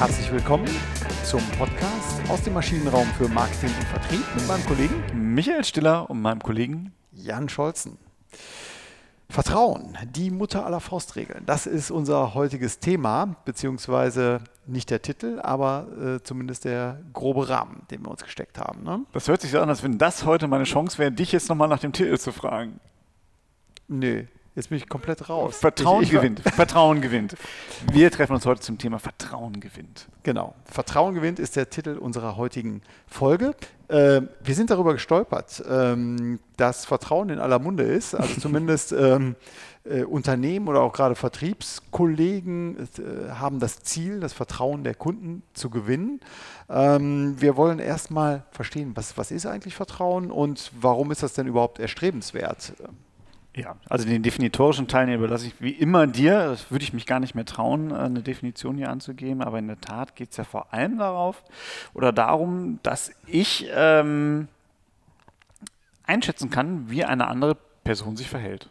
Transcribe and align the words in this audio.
Herzlich 0.00 0.32
willkommen 0.32 0.66
zum 1.24 1.42
Podcast 1.58 2.26
aus 2.30 2.42
dem 2.42 2.54
Maschinenraum 2.54 3.06
für 3.18 3.28
Marketing 3.28 3.68
und 3.68 3.86
Vertrieb 3.86 4.24
mit 4.34 4.48
meinem 4.48 4.64
Kollegen 4.64 5.34
Michael 5.34 5.62
Stiller 5.62 6.08
und 6.08 6.22
meinem 6.22 6.40
Kollegen 6.40 6.94
Jan 7.12 7.50
Scholzen. 7.50 7.98
Vertrauen, 9.28 9.98
die 10.10 10.30
Mutter 10.30 10.64
aller 10.64 10.80
Faustregeln. 10.80 11.44
Das 11.44 11.66
ist 11.66 11.90
unser 11.90 12.32
heutiges 12.32 12.78
Thema, 12.78 13.36
beziehungsweise 13.44 14.40
nicht 14.66 14.88
der 14.88 15.02
Titel, 15.02 15.38
aber 15.42 15.86
äh, 16.00 16.22
zumindest 16.22 16.64
der 16.64 17.02
grobe 17.12 17.50
Rahmen, 17.50 17.82
den 17.90 18.02
wir 18.02 18.10
uns 18.10 18.24
gesteckt 18.24 18.56
haben. 18.56 18.82
Ne? 18.82 19.04
Das 19.12 19.28
hört 19.28 19.42
sich 19.42 19.50
so 19.50 19.60
an, 19.60 19.68
als 19.68 19.82
wenn 19.82 19.98
das 19.98 20.24
heute 20.24 20.48
meine 20.48 20.64
Chance 20.64 20.96
wäre, 20.96 21.12
dich 21.12 21.30
jetzt 21.30 21.50
nochmal 21.50 21.68
nach 21.68 21.78
dem 21.78 21.92
Titel 21.92 22.16
zu 22.16 22.32
fragen. 22.32 22.80
Nö, 23.86 24.24
Jetzt 24.56 24.68
bin 24.68 24.78
ich 24.78 24.88
komplett 24.88 25.28
raus. 25.28 25.58
Vertrauen 25.58 26.02
ich, 26.02 26.08
ich, 26.08 26.14
gewinnt. 26.14 26.40
Vertrauen 26.40 27.00
gewinnt. 27.00 27.36
Wir 27.92 28.10
treffen 28.10 28.32
uns 28.32 28.44
heute 28.46 28.60
zum 28.60 28.78
Thema 28.78 28.98
Vertrauen 28.98 29.60
gewinnt. 29.60 30.08
Genau. 30.24 30.56
Vertrauen 30.64 31.14
gewinnt 31.14 31.38
ist 31.38 31.54
der 31.54 31.70
Titel 31.70 31.96
unserer 31.96 32.36
heutigen 32.36 32.82
Folge. 33.06 33.54
Äh, 33.86 34.22
wir 34.42 34.54
sind 34.56 34.70
darüber 34.70 34.92
gestolpert, 34.92 35.62
ähm, 35.70 36.40
dass 36.56 36.84
Vertrauen 36.84 37.30
in 37.30 37.38
aller 37.38 37.60
Munde 37.60 37.84
ist. 37.84 38.16
Also 38.16 38.34
zumindest 38.40 38.90
ähm, 38.90 39.36
äh, 39.84 40.02
Unternehmen 40.02 40.66
oder 40.66 40.80
auch 40.80 40.92
gerade 40.92 41.14
Vertriebskollegen 41.14 42.76
äh, 42.98 43.30
haben 43.30 43.60
das 43.60 43.84
Ziel, 43.84 44.18
das 44.18 44.32
Vertrauen 44.32 44.82
der 44.82 44.96
Kunden 44.96 45.44
zu 45.54 45.70
gewinnen. 45.70 46.20
Ähm, 46.68 47.40
wir 47.40 47.56
wollen 47.56 47.78
erstmal 47.78 48.42
verstehen, 48.50 48.92
was, 48.96 49.16
was 49.16 49.30
ist 49.30 49.46
eigentlich 49.46 49.76
Vertrauen 49.76 50.32
und 50.32 50.72
warum 50.80 51.12
ist 51.12 51.22
das 51.22 51.34
denn 51.34 51.46
überhaupt 51.46 51.78
erstrebenswert? 51.78 52.74
Ja, 53.56 53.76
also 53.88 54.06
den 54.06 54.22
definitorischen 54.22 54.86
Teil 54.86 55.12
überlasse 55.12 55.48
ich 55.48 55.60
wie 55.60 55.70
immer 55.72 56.06
dir. 56.06 56.38
Das 56.38 56.70
würde 56.70 56.84
ich 56.84 56.92
mich 56.92 57.04
gar 57.04 57.18
nicht 57.18 57.34
mehr 57.34 57.44
trauen, 57.44 57.90
äh, 57.90 57.94
eine 57.94 58.22
Definition 58.22 58.76
hier 58.76 58.90
anzugeben. 58.90 59.42
Aber 59.42 59.58
in 59.58 59.66
der 59.66 59.80
Tat 59.80 60.14
geht 60.14 60.30
es 60.30 60.36
ja 60.36 60.44
vor 60.44 60.72
allem 60.72 60.98
darauf 60.98 61.42
oder 61.92 62.12
darum, 62.12 62.78
dass 62.82 63.10
ich 63.26 63.68
ähm, 63.74 64.46
einschätzen 66.04 66.50
kann, 66.50 66.90
wie 66.90 67.04
eine 67.04 67.26
andere 67.26 67.56
Person 67.82 68.16
sich 68.16 68.28
verhält. 68.28 68.70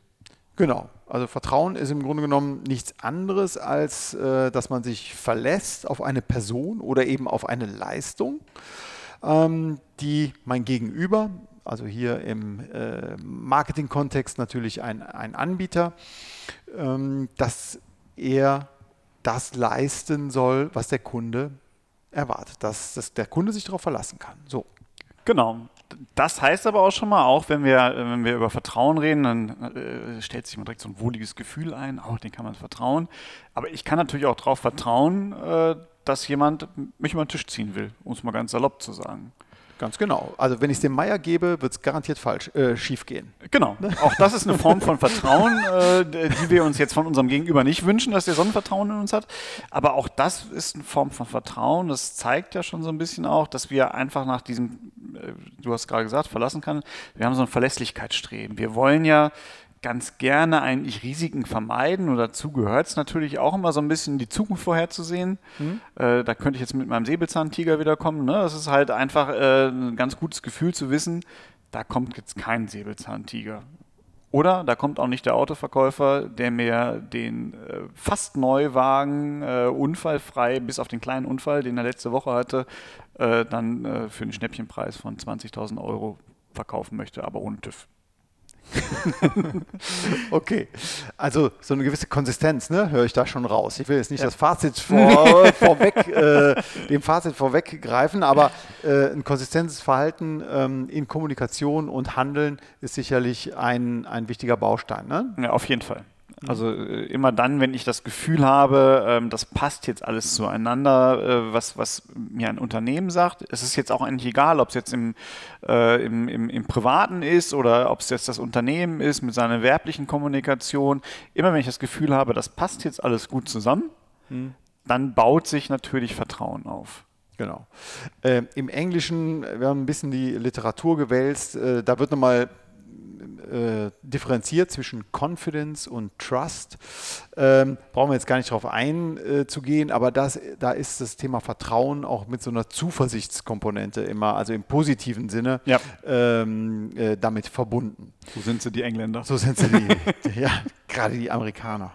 Genau. 0.55 0.89
Also 1.07 1.27
Vertrauen 1.27 1.75
ist 1.75 1.89
im 1.89 2.03
Grunde 2.03 2.21
genommen 2.21 2.63
nichts 2.63 2.93
anderes, 3.01 3.57
als 3.57 4.13
äh, 4.13 4.51
dass 4.51 4.69
man 4.69 4.83
sich 4.83 5.15
verlässt 5.15 5.89
auf 5.89 6.01
eine 6.01 6.21
Person 6.21 6.79
oder 6.79 7.05
eben 7.05 7.27
auf 7.27 7.49
eine 7.49 7.65
Leistung, 7.65 8.39
ähm, 9.23 9.79
die 9.99 10.33
mein 10.45 10.65
Gegenüber 10.65 11.31
also 11.69 11.85
hier 11.85 12.21
im 12.21 12.59
äh, 12.71 13.15
Marketing-Kontext 13.17 14.37
natürlich 14.37 14.81
ein, 14.81 15.03
ein 15.03 15.35
Anbieter, 15.35 15.93
ähm, 16.75 17.29
dass 17.37 17.79
er 18.15 18.67
das 19.23 19.55
leisten 19.55 20.31
soll, 20.31 20.71
was 20.73 20.87
der 20.87 20.99
Kunde 20.99 21.51
erwartet, 22.11 22.57
dass, 22.61 22.95
dass 22.95 23.13
der 23.13 23.27
Kunde 23.27 23.51
sich 23.53 23.65
darauf 23.65 23.81
verlassen 23.81 24.17
kann. 24.17 24.37
So. 24.47 24.65
Genau. 25.25 25.67
Das 26.15 26.41
heißt 26.41 26.65
aber 26.67 26.81
auch 26.81 26.91
schon 26.91 27.09
mal, 27.09 27.23
auch 27.23 27.49
wenn 27.49 27.63
wir, 27.63 27.93
wenn 27.95 28.23
wir 28.23 28.35
über 28.35 28.49
Vertrauen 28.49 28.97
reden, 28.97 29.23
dann 29.23 29.75
äh, 29.75 30.21
stellt 30.21 30.47
sich 30.47 30.57
mal 30.57 30.63
direkt 30.63 30.81
so 30.81 30.89
ein 30.89 30.99
wohliges 30.99 31.35
Gefühl 31.35 31.73
ein, 31.73 31.99
oh, 31.99 32.17
den 32.17 32.31
kann 32.31 32.45
man 32.45 32.55
vertrauen. 32.55 33.07
Aber 33.53 33.69
ich 33.69 33.85
kann 33.85 33.97
natürlich 33.97 34.25
auch 34.25 34.35
darauf 34.35 34.59
vertrauen, 34.59 35.33
äh, 35.33 35.75
dass 36.05 36.27
jemand 36.27 36.67
mich 36.99 37.13
über 37.13 37.25
den 37.25 37.29
Tisch 37.29 37.45
ziehen 37.45 37.75
will, 37.75 37.91
um 38.03 38.13
es 38.13 38.23
mal 38.23 38.31
ganz 38.31 38.51
salopp 38.51 38.81
zu 38.81 38.93
sagen. 38.93 39.31
Ganz 39.79 39.97
genau. 39.97 40.33
Also 40.37 40.59
wenn 40.59 40.69
ich 40.69 40.77
es 40.77 40.81
dem 40.81 40.91
Meier 40.91 41.17
gebe, 41.17 41.61
wird 41.61 41.71
es 41.71 41.81
garantiert 41.81 42.19
falsch 42.19 42.49
äh, 42.53 42.75
schief 42.75 43.05
gehen. 43.05 43.31
Genau. 43.49 43.77
Auch 44.03 44.13
das 44.15 44.33
ist 44.33 44.45
eine 44.45 44.57
Form 44.57 44.81
von 44.81 44.97
Vertrauen, 44.97 45.57
äh, 45.73 46.05
die 46.05 46.49
wir 46.49 46.65
uns 46.65 46.77
jetzt 46.77 46.93
von 46.93 47.07
unserem 47.07 47.29
Gegenüber 47.29 47.63
nicht 47.63 47.85
wünschen, 47.85 48.11
dass 48.11 48.25
der 48.25 48.33
Sonnenvertrauen 48.33 48.89
in 48.89 48.99
uns 48.99 49.13
hat. 49.13 49.25
Aber 49.71 49.93
auch 49.93 50.09
das 50.09 50.43
ist 50.51 50.75
eine 50.75 50.83
Form 50.83 51.11
von 51.11 51.25
Vertrauen. 51.25 51.87
Das 51.87 52.13
zeigt 52.17 52.55
ja 52.55 52.61
schon 52.61 52.83
so 52.83 52.89
ein 52.89 52.97
bisschen 52.97 53.25
auch, 53.25 53.47
dass 53.47 53.69
wir 53.69 53.93
einfach 53.95 54.25
nach 54.25 54.41
diesem, 54.41 54.91
äh, 55.15 55.31
du 55.61 55.71
hast 55.71 55.87
gerade 55.87 56.03
gesagt, 56.03 56.27
verlassen 56.27 56.59
kann. 56.59 56.83
Wir 57.15 57.25
haben 57.25 57.35
so 57.35 57.41
ein 57.41 57.47
Verlässlichkeitsstreben. 57.47 58.57
Wir 58.57 58.75
wollen 58.75 59.05
ja 59.05 59.31
ganz 59.81 60.17
gerne 60.17 60.61
eigentlich 60.61 61.03
Risiken 61.03 61.45
vermeiden 61.45 62.09
und 62.09 62.17
dazu 62.17 62.51
gehört 62.51 62.87
es 62.87 62.95
natürlich 62.95 63.39
auch 63.39 63.55
immer 63.55 63.71
so 63.71 63.79
ein 63.79 63.87
bisschen 63.87 64.17
die 64.17 64.27
Zukunft 64.27 64.63
vorherzusehen. 64.63 65.39
Mhm. 65.57 65.81
Äh, 65.95 66.23
da 66.23 66.35
könnte 66.35 66.57
ich 66.57 66.61
jetzt 66.61 66.73
mit 66.73 66.87
meinem 66.87 67.05
Säbelzahntiger 67.05 67.79
wiederkommen. 67.79 68.25
Ne? 68.25 68.33
Das 68.33 68.53
ist 68.53 68.67
halt 68.67 68.91
einfach 68.91 69.29
äh, 69.29 69.67
ein 69.69 69.95
ganz 69.95 70.17
gutes 70.17 70.41
Gefühl 70.41 70.73
zu 70.73 70.89
wissen, 70.89 71.23
da 71.71 71.83
kommt 71.83 72.17
jetzt 72.17 72.35
kein 72.35 72.67
Säbelzahntiger. 72.67 73.63
Oder 74.31 74.63
da 74.63 74.75
kommt 74.75 74.99
auch 74.99 75.07
nicht 75.07 75.25
der 75.25 75.35
Autoverkäufer, 75.35 76.29
der 76.29 76.51
mir 76.51 76.99
den 76.99 77.53
äh, 77.53 77.81
fast 77.95 78.37
Neuwagen 78.37 79.41
äh, 79.41 79.65
unfallfrei, 79.65 80.59
bis 80.59 80.77
auf 80.77 80.87
den 80.87 81.01
kleinen 81.01 81.25
Unfall, 81.25 81.63
den 81.63 81.77
er 81.77 81.83
letzte 81.83 82.11
Woche 82.11 82.31
hatte, 82.31 82.67
äh, 83.15 83.43
dann 83.45 83.85
äh, 83.85 84.09
für 84.09 84.23
einen 84.23 84.33
Schnäppchenpreis 84.33 84.97
von 84.97 85.17
20.000 85.17 85.81
Euro 85.81 86.19
verkaufen 86.53 86.95
möchte, 86.95 87.23
aber 87.23 87.41
ohne 87.41 87.59
TÜV. 87.59 87.87
okay, 90.31 90.67
also 91.17 91.51
so 91.61 91.73
eine 91.73 91.83
gewisse 91.83 92.07
Konsistenz, 92.07 92.69
ne, 92.69 92.91
höre 92.91 93.05
ich 93.05 93.13
da 93.13 93.25
schon 93.25 93.45
raus. 93.45 93.79
Ich 93.79 93.87
will 93.87 93.97
jetzt 93.97 94.11
nicht 94.11 94.21
ja. 94.21 94.27
das 94.27 94.35
Fazit 94.35 94.77
vor, 94.79 95.45
vorweg, 95.53 96.07
äh, 96.07 96.55
dem 96.89 97.01
Fazit 97.01 97.35
vorweggreifen, 97.35 98.23
aber 98.23 98.51
äh, 98.83 99.11
ein 99.11 99.23
konsistentes 99.23 99.81
Verhalten 99.81 100.43
ähm, 100.49 100.89
in 100.89 101.07
Kommunikation 101.07 101.89
und 101.89 102.15
Handeln 102.15 102.59
ist 102.81 102.95
sicherlich 102.95 103.55
ein, 103.57 104.05
ein 104.05 104.29
wichtiger 104.29 104.57
Baustein. 104.57 105.07
Ne? 105.07 105.33
Ja, 105.37 105.51
auf 105.51 105.65
jeden 105.65 105.81
Fall. 105.81 106.03
Also 106.47 106.71
äh, 106.71 107.05
immer 107.05 107.31
dann, 107.31 107.59
wenn 107.59 107.73
ich 107.73 107.83
das 107.83 108.03
Gefühl 108.03 108.45
habe, 108.45 109.05
ähm, 109.07 109.29
das 109.29 109.45
passt 109.45 109.87
jetzt 109.87 110.05
alles 110.05 110.35
zueinander, 110.35 111.21
äh, 111.21 111.53
was, 111.53 111.77
was 111.77 112.03
mir 112.15 112.49
ein 112.49 112.57
Unternehmen 112.57 113.09
sagt. 113.09 113.45
Es 113.49 113.61
ist 113.61 113.75
jetzt 113.75 113.91
auch 113.91 114.01
eigentlich 114.01 114.29
egal, 114.29 114.59
ob 114.59 114.69
es 114.69 114.75
jetzt 114.75 114.93
im, 114.93 115.15
äh, 115.67 116.03
im, 116.03 116.29
im, 116.29 116.49
im 116.49 116.65
Privaten 116.65 117.23
ist 117.23 117.53
oder 117.53 117.91
ob 117.91 117.99
es 117.99 118.09
jetzt 118.09 118.27
das 118.27 118.39
Unternehmen 118.39 119.01
ist 119.01 119.21
mit 119.21 119.33
seiner 119.33 119.61
werblichen 119.61 120.07
Kommunikation. 120.07 121.01
Immer 121.33 121.51
wenn 121.51 121.59
ich 121.59 121.65
das 121.65 121.79
Gefühl 121.79 122.15
habe, 122.15 122.33
das 122.33 122.47
passt 122.47 122.85
jetzt 122.85 123.03
alles 123.03 123.27
gut 123.27 123.49
zusammen, 123.49 123.89
hm. 124.29 124.53
dann 124.85 125.13
baut 125.13 125.45
sich 125.45 125.69
natürlich 125.69 126.15
Vertrauen 126.15 126.65
auf. 126.65 127.03
Genau. 127.39 127.67
Äh, 128.21 128.43
Im 128.55 128.67
Englischen, 128.67 129.43
wir 129.43 129.69
haben 129.69 129.83
ein 129.83 129.85
bisschen 129.85 130.11
die 130.11 130.31
Literatur 130.31 130.97
gewälzt, 130.97 131.55
äh, 131.55 131.83
da 131.83 131.97
wird 131.97 132.11
nochmal 132.11 132.49
äh, 133.49 133.91
differenziert 134.01 134.71
zwischen 134.71 135.03
Confidence 135.11 135.87
und 135.87 136.17
Trust. 136.17 136.77
Ähm, 137.35 137.77
brauchen 137.93 138.09
wir 138.09 138.13
jetzt 138.13 138.27
gar 138.27 138.37
nicht 138.37 138.49
darauf 138.49 138.65
einzugehen, 138.65 139.91
aber 139.91 140.11
das, 140.11 140.39
da 140.59 140.71
ist 140.71 141.01
das 141.01 141.15
Thema 141.15 141.39
Vertrauen 141.39 142.05
auch 142.05 142.27
mit 142.27 142.41
so 142.41 142.49
einer 142.49 142.69
Zuversichtskomponente 142.69 144.01
immer, 144.01 144.35
also 144.35 144.53
im 144.53 144.63
positiven 144.63 145.29
Sinne, 145.29 145.61
ja. 145.65 145.79
ähm, 146.05 146.95
äh, 146.95 147.17
damit 147.17 147.47
verbunden. 147.47 148.13
So 148.33 148.41
sind 148.41 148.61
sie 148.61 148.71
die 148.71 148.83
Engländer. 148.83 149.23
So 149.23 149.37
sind 149.37 149.57
sie 149.57 149.67
die, 149.67 150.39
ja, 150.39 150.51
gerade 150.87 151.17
die 151.17 151.31
Amerikaner. 151.31 151.91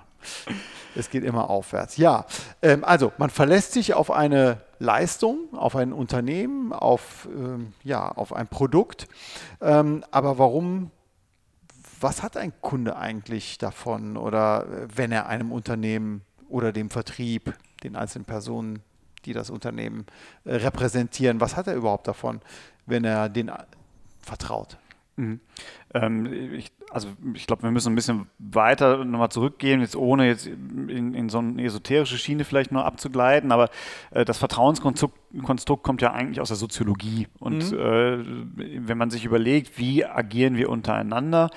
Es 0.96 1.10
geht 1.10 1.24
immer 1.24 1.50
aufwärts. 1.50 1.96
Ja, 1.96 2.26
ähm, 2.62 2.84
also 2.84 3.12
man 3.18 3.30
verlässt 3.30 3.72
sich 3.72 3.94
auf 3.94 4.10
eine 4.10 4.58
Leistung, 4.78 5.38
auf 5.54 5.76
ein 5.76 5.92
Unternehmen, 5.92 6.72
auf, 6.72 7.28
ähm, 7.34 7.72
ja, 7.82 8.08
auf 8.08 8.32
ein 8.32 8.46
Produkt. 8.46 9.08
Ähm, 9.60 10.04
aber 10.10 10.38
warum 10.38 10.90
was 12.00 12.22
hat 12.22 12.36
ein 12.36 12.52
Kunde 12.60 12.96
eigentlich 12.96 13.58
davon 13.58 14.16
oder 14.16 14.66
äh, 14.66 14.88
wenn 14.94 15.12
er 15.12 15.26
einem 15.26 15.52
Unternehmen 15.52 16.22
oder 16.48 16.72
dem 16.72 16.90
Vertrieb, 16.90 17.54
den 17.82 17.96
einzelnen 17.96 18.24
Personen, 18.24 18.80
die 19.24 19.32
das 19.32 19.50
Unternehmen 19.50 20.06
äh, 20.44 20.56
repräsentieren, 20.56 21.40
was 21.40 21.56
hat 21.56 21.66
er 21.66 21.74
überhaupt 21.74 22.08
davon, 22.08 22.40
wenn 22.86 23.04
er 23.04 23.28
den 23.28 23.48
äh, 23.48 23.64
vertraut? 24.20 24.78
Mhm. 25.16 25.40
Ähm, 25.94 26.54
ich, 26.54 26.72
also 26.94 27.08
ich 27.34 27.46
glaube, 27.46 27.64
wir 27.64 27.72
müssen 27.72 27.92
ein 27.92 27.96
bisschen 27.96 28.26
weiter 28.38 29.04
nochmal 29.04 29.30
zurückgehen, 29.30 29.80
jetzt 29.80 29.96
ohne 29.96 30.28
jetzt 30.28 30.46
in, 30.46 31.12
in, 31.12 31.28
so 31.28 31.38
eine 31.38 31.64
esoterische 31.64 32.18
Schiene 32.18 32.44
vielleicht 32.44 32.70
nur 32.70 32.84
abzugleiten, 32.84 33.50
aber 33.50 33.68
äh, 34.12 34.24
das 34.24 34.38
Vertrauenskonstrukt 34.38 35.18
Konstrukt 35.42 35.82
kommt 35.82 36.00
ja 36.00 36.12
eigentlich 36.12 36.40
aus 36.40 36.46
der 36.46 36.56
Soziologie. 36.56 37.26
Und 37.40 37.72
mhm. 37.72 37.78
äh, 37.78 38.86
wenn 38.86 38.96
man 38.96 39.10
sich 39.10 39.24
überlegt, 39.24 39.78
wie 39.78 40.04
agieren 40.04 40.56
wir 40.56 40.70
untereinander, 40.70 41.50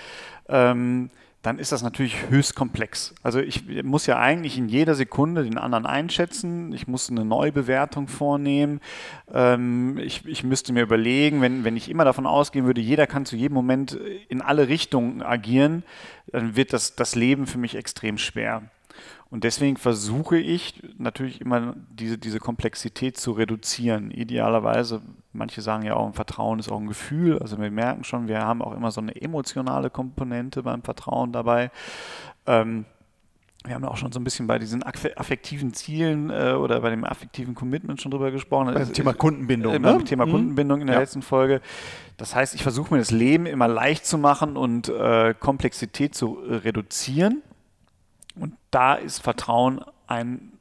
ähm, 0.50 1.12
dann 1.47 1.59
ist 1.59 1.71
das 1.71 1.81
natürlich 1.81 2.29
höchst 2.29 2.55
komplex. 2.55 3.15
Also 3.23 3.39
ich 3.39 3.63
muss 3.81 4.05
ja 4.05 4.19
eigentlich 4.19 4.57
in 4.57 4.67
jeder 4.67 4.95
Sekunde 4.95 5.45
den 5.45 5.57
anderen 5.57 5.85
einschätzen, 5.85 6.73
ich 6.73 6.88
muss 6.88 7.09
eine 7.09 7.23
Neubewertung 7.23 8.09
vornehmen, 8.09 8.81
ähm, 9.33 9.97
ich, 9.97 10.25
ich 10.25 10.44
müsste 10.44 10.73
mir 10.73 10.83
überlegen, 10.83 11.41
wenn, 11.41 11.63
wenn 11.63 11.77
ich 11.77 11.89
immer 11.89 12.03
davon 12.03 12.25
ausgehen 12.25 12.65
würde, 12.65 12.81
jeder 12.81 13.07
kann 13.07 13.25
zu 13.25 13.38
jedem 13.38 13.53
Moment 13.53 13.97
in 14.27 14.41
alle 14.41 14.67
Richtungen 14.67 15.21
agieren, 15.21 15.83
dann 16.33 16.57
wird 16.57 16.73
das, 16.73 16.97
das 16.97 17.15
Leben 17.15 17.47
für 17.47 17.57
mich 17.57 17.75
extrem 17.75 18.17
schwer. 18.17 18.63
Und 19.29 19.44
deswegen 19.44 19.75
versuche 19.75 20.38
ich 20.38 20.81
natürlich 20.97 21.41
immer 21.41 21.75
diese, 21.89 22.18
diese 22.18 22.39
Komplexität 22.39 23.18
zu 23.18 23.31
reduzieren. 23.31 24.09
Idealerweise, 24.12 25.01
manche 25.33 25.62
sagen 25.62 25.83
ja 25.83 25.95
auch, 25.95 26.13
Vertrauen 26.13 26.59
ist 26.59 26.71
auch 26.71 26.79
ein 26.79 26.88
Gefühl. 26.88 27.39
Also 27.39 27.59
wir 27.59 27.69
merken 27.69 28.03
schon, 28.03 28.27
wir 28.27 28.39
haben 28.39 28.62
auch 28.62 28.74
immer 28.74 28.91
so 28.91 29.01
eine 29.01 29.19
emotionale 29.19 29.89
Komponente 29.89 30.63
beim 30.63 30.81
Vertrauen 30.81 31.33
dabei. 31.33 31.71
Ähm, 32.45 32.85
wir 33.65 33.75
haben 33.75 33.83
auch 33.83 33.97
schon 33.97 34.12
so 34.12 34.19
ein 34.19 34.24
bisschen 34.24 34.47
bei 34.47 34.59
diesen 34.59 34.83
affektiven 34.83 35.73
Zielen 35.73 36.30
äh, 36.30 36.53
oder 36.53 36.80
bei 36.80 36.89
dem 36.89 37.03
affektiven 37.03 37.53
Commitment 37.53 38.01
schon 38.01 38.12
drüber 38.12 38.31
gesprochen. 38.31 38.73
Beim 38.73 38.94
Thema 38.94 39.13
Kundenbindung. 39.13 39.73
Äh, 39.73 39.80
beim 39.80 39.97
ne? 39.97 40.03
Thema 40.06 40.25
mhm. 40.25 40.31
Kundenbindung 40.31 40.81
in 40.81 40.88
der 40.88 40.95
ja. 40.95 41.01
letzten 41.01 41.21
Folge. 41.21 41.62
Das 42.15 42.33
heißt, 42.33 42.56
ich 42.56 42.63
versuche 42.63 42.94
mir 42.94 43.00
das 43.00 43.12
Leben 43.12 43.45
immer 43.45 43.68
leicht 43.68 44.06
zu 44.06 44.18
machen 44.18 44.56
und 44.56 44.88
äh, 44.88 45.33
Komplexität 45.38 46.15
zu 46.15 46.39
äh, 46.47 46.56
reduzieren. 46.56 47.44
Und 48.39 48.56
da 48.72 48.95
ist 48.95 49.19
Vertrauen 49.19 49.81
ein, 50.07 50.54